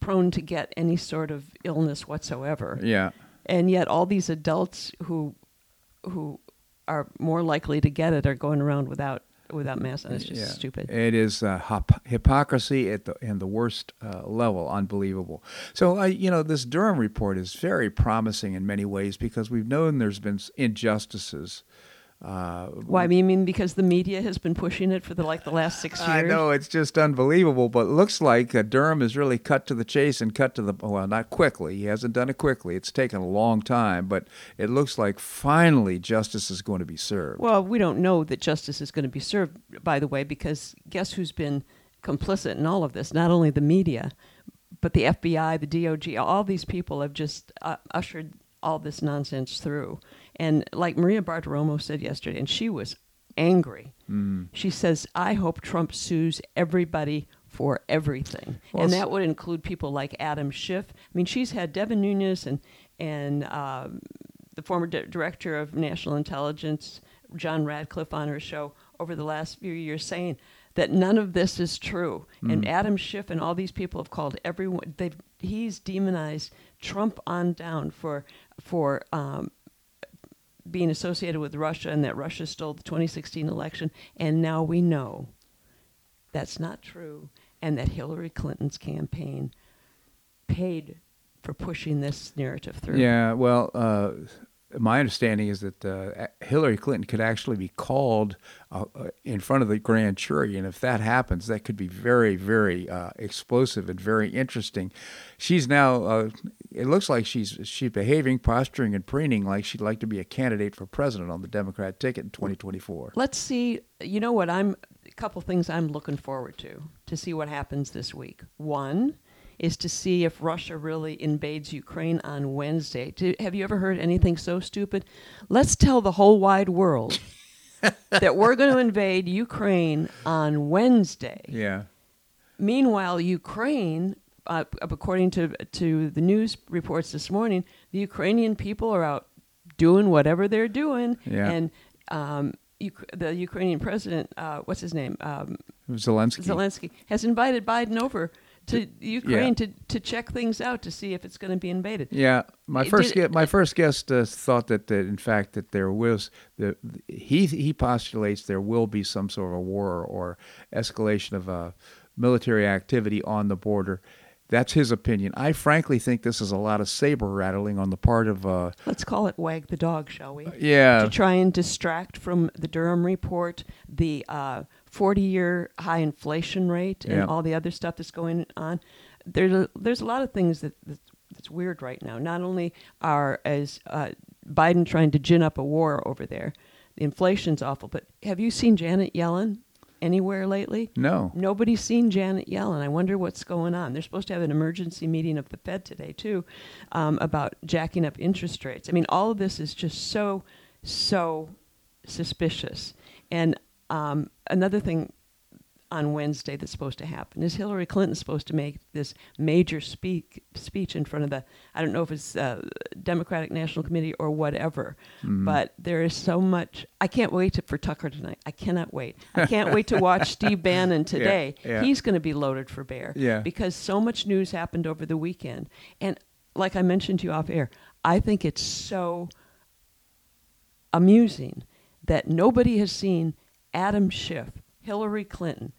[0.00, 2.78] prone to get any sort of illness whatsoever.
[2.82, 3.10] Yeah.
[3.46, 5.34] And yet, all these adults who
[6.04, 6.40] who
[6.88, 9.22] are more likely to get it are going around without
[9.52, 10.10] without masks.
[10.10, 10.46] It's just yeah.
[10.46, 10.90] stupid.
[10.90, 14.68] It is uh, hop- hypocrisy at the and the worst uh, level.
[14.68, 15.42] Unbelievable.
[15.74, 19.66] So, uh, you know, this Durham report is very promising in many ways because we've
[19.66, 21.62] known there's been injustices
[22.22, 23.04] uh, Why?
[23.04, 25.98] I mean, because the media has been pushing it for the like the last six
[26.06, 26.08] years.
[26.08, 29.74] I know it's just unbelievable, but it looks like uh, Durham has really cut to
[29.74, 31.76] the chase and cut to the well, not quickly.
[31.78, 32.76] He hasn't done it quickly.
[32.76, 36.96] It's taken a long time, but it looks like finally justice is going to be
[36.96, 37.40] served.
[37.40, 40.76] Well, we don't know that justice is going to be served, by the way, because
[40.88, 41.64] guess who's been
[42.04, 43.12] complicit in all of this?
[43.12, 44.12] Not only the media,
[44.80, 46.20] but the FBI, the DOJ.
[46.20, 49.98] All these people have just uh, ushered all this nonsense through.
[50.42, 52.96] And like Maria Bartiromo said yesterday, and she was
[53.36, 53.92] angry.
[54.10, 54.48] Mm.
[54.52, 58.58] She says, I hope Trump sues everybody for everything.
[58.72, 60.86] Well, and that would include people like Adam Schiff.
[60.90, 62.58] I mean, she's had Devin Nunes and,
[62.98, 64.00] and um,
[64.56, 67.00] the former di- director of national intelligence,
[67.36, 70.38] John Ratcliffe, on her show over the last few years saying
[70.74, 72.26] that none of this is true.
[72.42, 72.52] Mm.
[72.52, 77.52] And Adam Schiff and all these people have called everyone, they've, he's demonized Trump on
[77.52, 78.24] down for,
[78.60, 79.52] for um,
[80.70, 83.90] being associated with Russia and that Russia stole the 2016 election.
[84.16, 85.28] And now we know
[86.32, 87.28] that's not true
[87.60, 89.52] and that Hillary Clinton's campaign
[90.46, 91.00] paid
[91.42, 92.98] for pushing this narrative through.
[92.98, 94.12] Yeah, well, uh,
[94.78, 98.36] my understanding is that uh, Hillary Clinton could actually be called
[98.70, 101.88] uh, uh, in front of the grand jury, and if that happens, that could be
[101.88, 104.92] very, very uh, explosive and very interesting.
[105.38, 106.04] She's now.
[106.04, 106.30] Uh,
[106.70, 110.24] it looks like she's she's behaving, posturing, and preening like she'd like to be a
[110.24, 113.12] candidate for president on the Democrat ticket in 2024.
[113.14, 113.80] Let's see.
[114.00, 114.48] You know what?
[114.48, 118.42] I'm a couple things I'm looking forward to to see what happens this week.
[118.56, 119.16] One
[119.62, 123.12] is to see if Russia really invades Ukraine on Wednesday.
[123.12, 125.04] Do, have you ever heard anything so stupid?
[125.48, 127.18] Let's tell the whole wide world
[128.10, 131.40] that we're going to invade Ukraine on Wednesday.
[131.48, 131.84] Yeah.
[132.58, 139.04] Meanwhile, Ukraine, uh, according to to the news reports this morning, the Ukrainian people are
[139.04, 139.26] out
[139.78, 141.50] doing whatever they're doing, Yeah.
[141.50, 141.70] and
[142.08, 142.52] um,
[143.16, 145.56] the Ukrainian president, uh, what's his name, um,
[145.90, 146.44] Zelensky.
[146.44, 148.30] Zelensky, has invited Biden over
[148.66, 152.08] to Ukraine to, to check things out to see if it's going to be invaded.
[152.10, 155.90] Yeah, my first did- my first guest uh, thought that, that in fact that there
[155.92, 156.76] was the
[157.08, 160.38] he he postulates there will be some sort of a war or
[160.74, 161.72] escalation of uh,
[162.16, 164.00] military activity on the border.
[164.48, 165.32] That's his opinion.
[165.34, 168.72] I frankly think this is a lot of saber rattling on the part of uh,
[168.84, 170.46] Let's call it wag the dog, shall we?
[170.58, 174.26] yeah To try and distract from the Durham report, the
[174.92, 177.24] 40 year high inflation rate, and Yeah.
[177.26, 178.78] all the other stuff that's going on.
[179.26, 180.98] There's a, there's a lot of things that, that
[181.34, 182.18] that's weird right now.
[182.18, 184.10] Not only are as uh,
[184.46, 186.52] Biden trying to gin up a war over there,
[186.96, 187.88] the inflation's awful.
[187.88, 189.58] But have you seen Janet Yellen
[190.02, 190.90] anywhere lately?
[190.96, 192.82] no Nobody's seen Janet Yellen.
[192.82, 193.94] I wonder what's going on.
[193.94, 196.44] They're supposed to have an emergency meeting of the Fed today, too,
[196.90, 198.90] um, about jacking up interest rates.
[198.90, 200.42] I mean, all of this is just so,
[200.82, 201.48] so
[202.04, 202.92] suspicious.
[203.30, 203.58] And
[203.92, 205.12] um, another thing
[205.90, 210.42] on Wednesday that's supposed to happen is Hillary Clinton's supposed to make this major speak,
[210.54, 212.62] speech in front of the, I don't know if it's uh,
[213.02, 215.44] Democratic National Committee or whatever, Mm-hmm.
[215.44, 216.86] but there is so much.
[216.98, 218.38] I can't wait to, for Tucker tonight.
[218.46, 219.16] I cannot wait.
[219.34, 221.56] I can't wait to watch Steve Bannon today.
[221.62, 221.82] yeah.
[221.82, 223.40] He's going to be loaded for bear Yeah.
[223.40, 225.68] because so much news happened over the weekend.
[226.00, 226.18] And
[226.56, 227.68] like I mentioned to you off air,
[228.02, 229.28] I think it's so
[230.92, 231.64] amusing
[232.04, 233.34] that nobody has seen
[233.74, 234.50] Adam Schiff,
[234.80, 235.72] Hillary Clinton,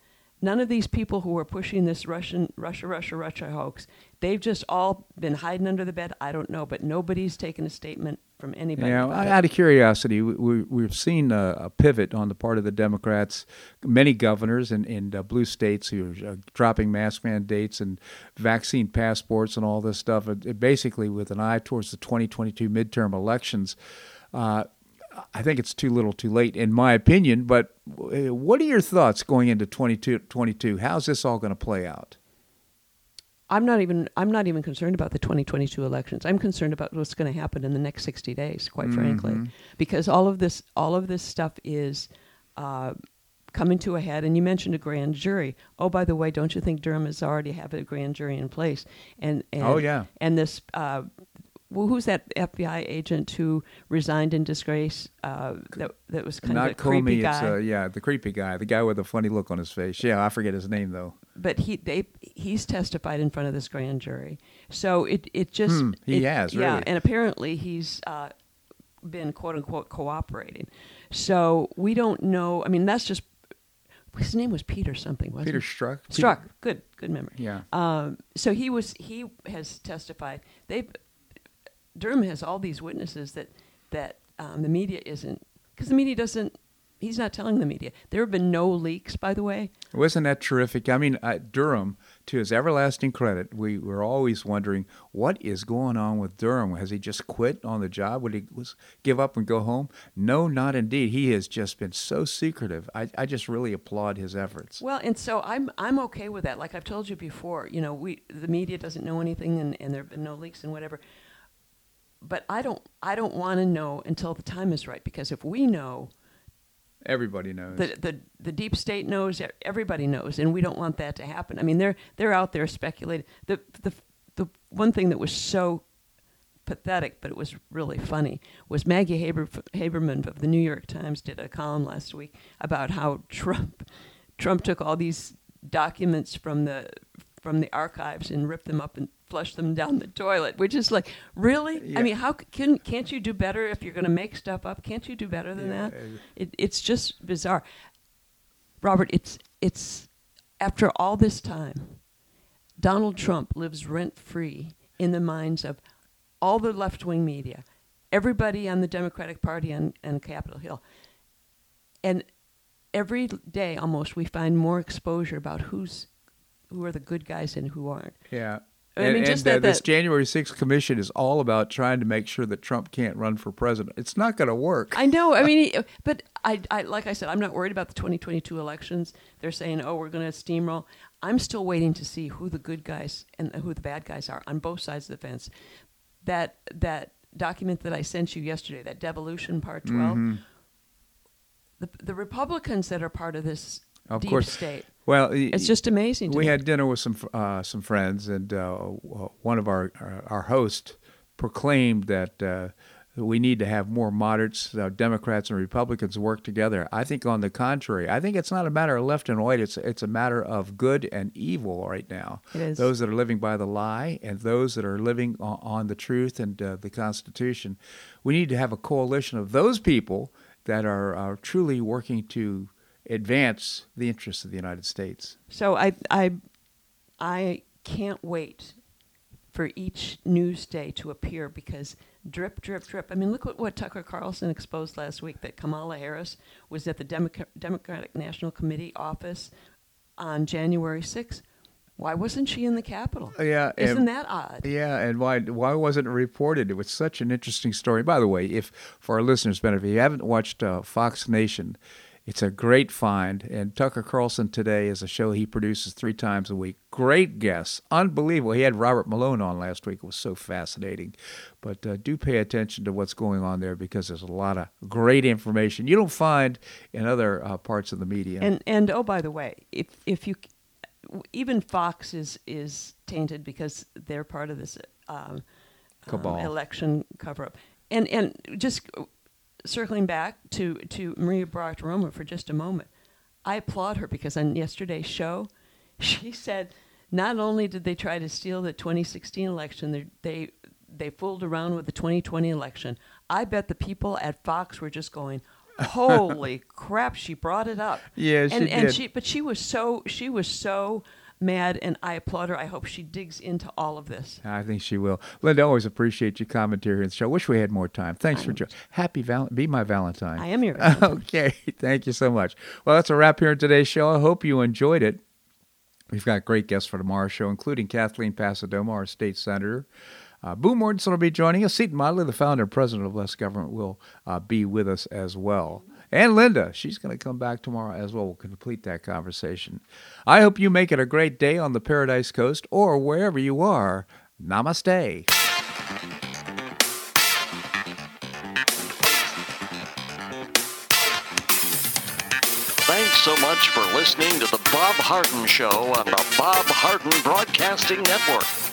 [0.44, 3.88] none of these people who are pushing this Russian Russia Russia Russia hoax,
[4.20, 6.14] they've just all been hiding under the bed.
[6.20, 8.90] I don't know, but nobody's taken a statement from anybody.
[8.92, 8.94] It.
[8.94, 12.72] out of curiosity, we, we, we've seen a, a pivot on the part of the
[12.72, 13.46] Democrats.
[13.86, 18.02] Many governors in, in uh, blue states who are uh, dropping mask mandates and
[18.36, 22.70] vaccine passports and all this stuff, it, it basically with an eye towards the 2022
[22.70, 23.78] midterm elections.
[24.34, 24.66] Uh,
[25.34, 27.44] I think it's too little too late, in my opinion.
[27.44, 30.78] But uh, what are your thoughts going into 2022?
[30.78, 32.18] How's this all going to play out?
[33.50, 36.26] I'm not even I'm not even concerned about the 2022 elections.
[36.26, 39.36] I'm concerned about what's going to happen in the next 60 days, quite frankly,
[39.78, 42.10] because all of this all of this stuff is
[42.58, 42.94] uh,
[43.52, 44.24] coming to a head.
[44.24, 45.56] And you mentioned a grand jury.
[45.78, 48.50] Oh, by the way, don't you think Durham has already have a grand jury in
[48.50, 48.86] place?
[49.20, 50.06] And, and Oh, yeah.
[50.20, 50.62] and this.
[50.74, 51.04] Uh,
[51.74, 55.10] well, who's that FBI agent who resigned in disgrace?
[55.24, 57.32] Uh, that that was kind Not of a creepy Comey, guy.
[57.38, 60.04] it's uh, yeah, the creepy guy, the guy with the funny look on his face.
[60.04, 61.14] Yeah, I forget his name though.
[61.36, 64.38] but he they he's testified in front of this grand jury.
[64.70, 66.84] So it it just Hmm, he it- has, yeah, really.
[66.88, 68.30] and apparently he's uh,
[69.08, 70.68] been quote unquote cooperating.
[71.12, 72.64] So we don't know.
[72.66, 73.24] I mean, that's just
[74.18, 75.54] his name was Peter something, wasn't it?
[75.54, 75.60] Peter?
[75.60, 76.00] Strzok.
[76.12, 76.42] Strzok.
[76.62, 77.34] Good, good memory.
[77.38, 77.62] Yeah.
[77.74, 80.42] Um, so he was he has testified.
[80.68, 80.88] They
[81.98, 83.50] Durham has all these witnesses that
[83.92, 86.58] that um, the media isn't because the media doesn't.
[87.00, 87.92] He's not telling the media.
[88.12, 89.72] There have been no leaks, by the way.
[89.94, 90.88] Wasn't that terrific?
[90.88, 95.98] I mean, uh, Durham, to his everlasting credit, we were always wondering what is going
[95.98, 96.78] on with Durham.
[96.78, 98.22] Has he just quit on the job?
[98.22, 99.90] Would he was give up and go home?
[100.16, 101.10] No, not indeed.
[101.10, 102.90] He has just been so secretive.
[102.96, 104.82] I, I just really applaud his efforts.
[104.82, 106.58] Well, and so I'm I'm okay with that.
[106.58, 109.94] Like I've told you before, you know, we the media doesn't know anything, and, and
[109.94, 111.02] there have been no leaks and whatever.
[112.28, 115.44] But I don't I don't want to know until the time is right because if
[115.44, 116.10] we know,
[117.06, 117.78] Everybody knows.
[117.78, 121.60] the the the deep state knows, everybody knows, and we don't want that to happen.
[121.60, 123.26] I mean, they're they're out there speculating.
[123.48, 123.94] The the
[124.36, 125.84] the one thing that was so
[126.66, 131.22] pathetic, but it was really funny, was Maggie Haber, Haberman of the New York Times
[131.22, 133.90] did a column last week about how Trump
[134.38, 135.36] Trump took all these
[135.70, 136.90] documents from the
[137.42, 140.92] from the archives and ripped them up and flushed them down the toilet, which is
[140.92, 141.82] like, really?
[141.84, 142.00] Yeah.
[142.00, 144.84] I mean, how can can't you do better if you're going to make stuff up?
[144.84, 145.94] Can't you do better than Yeah, that?
[146.36, 147.64] It, it's just bizarre.
[148.84, 150.08] Robert, it's it's
[150.60, 151.98] after all this time,
[152.80, 154.70] Donald Trump lives rent free
[155.00, 155.82] in the minds of
[156.40, 157.64] all the left wing media,
[158.12, 160.84] everybody on the Democratic Party and, on Capitol Hill.
[162.04, 162.24] And
[162.94, 166.06] every day almost we find more exposure about who's
[166.70, 168.14] who are the good guys and who aren't.
[168.30, 168.60] yeah.
[168.96, 172.00] I and mean, just and, uh, that- this January 6th commission is all about trying
[172.00, 173.98] to make sure that Trump can't run for president.
[173.98, 174.94] It's not going to work.
[174.98, 175.34] I know.
[175.34, 175.72] I mean,
[176.04, 179.12] but I, I, like I said, I'm not worried about the 2022 elections.
[179.40, 180.86] They're saying, oh, we're going to steamroll.
[181.24, 184.44] I'm still waiting to see who the good guys and who the bad guys are
[184.46, 185.50] on both sides of the fence.
[186.26, 190.36] That that document that I sent you yesterday, that devolution part 12, Mm-hmm.
[191.80, 194.50] the the Republicans that are part of this Of deep course.
[194.52, 194.86] state.
[195.06, 196.32] Well, It's just amazing.
[196.32, 196.48] To we me.
[196.48, 200.96] had dinner with some uh, some friends, and uh, one of our our, our hosts
[201.36, 202.70] proclaimed that uh,
[203.16, 206.88] we need to have more moderates, uh, Democrats and Republicans work together.
[206.92, 209.60] I think, on the contrary, I think it's not a matter of left and right.
[209.60, 212.42] It's it's a matter of good and evil right now.
[212.56, 212.78] It is.
[212.78, 215.96] Those that are living by the lie and those that are living on, on the
[215.96, 217.78] truth and uh, the Constitution.
[218.24, 220.34] We need to have a coalition of those people
[220.66, 222.70] that are, are truly working to
[223.10, 225.38] advance the interests of the United States.
[225.50, 226.34] So I I
[227.20, 228.74] I can't wait
[229.52, 231.96] for each news day to appear because
[232.28, 233.12] drip, drip, drip.
[233.12, 236.38] I mean, look what, what Tucker Carlson exposed last week that Kamala Harris
[236.70, 239.52] was at the Democ- Democratic National Committee office
[240.18, 241.42] on January 6th.
[241.96, 243.32] Why wasn't she in the Capitol?
[243.40, 244.62] Yeah, Isn't that odd?
[244.66, 246.72] Yeah, and why why wasn't it reported?
[246.72, 248.02] It was such an interesting story.
[248.02, 251.78] By the way, if for our listeners' benefit, if you haven't watched uh, Fox Nation,
[252.26, 253.44] it's a great find.
[253.44, 256.78] And Tucker Carlson today is a show he produces three times a week.
[256.90, 258.54] Great guests, unbelievable.
[258.54, 259.98] He had Robert Malone on last week.
[259.98, 261.16] It was so fascinating.
[261.60, 264.70] But uh, do pay attention to what's going on there because there's a lot of
[264.88, 266.60] great information you don't find
[266.94, 268.40] in other uh, parts of the media.
[268.42, 270.36] And and oh, by the way, if if you
[271.34, 275.44] even Fox is is tainted because they're part of this um,
[276.08, 277.58] um, election cover up.
[277.92, 278.90] And and just
[279.66, 282.90] circling back to to Maria Bartiromo for just a moment,
[283.46, 285.48] I applaud her because on yesterday's show,
[286.00, 286.74] she said
[287.12, 290.50] not only did they try to steal the 2016 election, they they
[290.96, 292.98] they fooled around with the 2020 election.
[293.30, 295.42] I bet the people at Fox were just going,
[295.80, 297.16] Holy crap!
[297.16, 298.00] She brought it up.
[298.16, 298.94] Yeah, she and, and did.
[298.94, 301.04] she, but she was so she was so
[301.44, 302.58] mad, and I applaud her.
[302.58, 304.40] I hope she digs into all of this.
[304.44, 305.22] I think she will.
[305.42, 307.30] Linda, always appreciate your commentary on the show.
[307.30, 308.16] Wish we had more time.
[308.16, 308.74] Thanks for joining.
[308.92, 310.40] Happy val- be my Valentine.
[310.40, 311.12] I am your Valentine.
[311.12, 312.56] okay, thank you so much.
[312.86, 314.10] Well, that's a wrap here in today's show.
[314.10, 315.20] I hope you enjoyed it.
[316.12, 319.88] We've got great guests for tomorrow's show, including Kathleen Passidomo, our state senator.
[320.44, 321.74] Uh, Boo Mortenson will be joining us.
[321.74, 325.38] Seton Motley, the founder and president of Less Government, will uh, be with us as
[325.38, 325.86] well.
[326.14, 328.26] And Linda, she's going to come back tomorrow as well.
[328.26, 329.82] We'll complete that conversation.
[330.28, 333.62] I hope you make it a great day on the Paradise Coast or wherever you
[333.62, 334.06] are.
[334.40, 335.26] Namaste.
[342.86, 348.04] Thanks so much for listening to The Bob Harden Show on the Bob Harden Broadcasting
[348.04, 348.73] Network.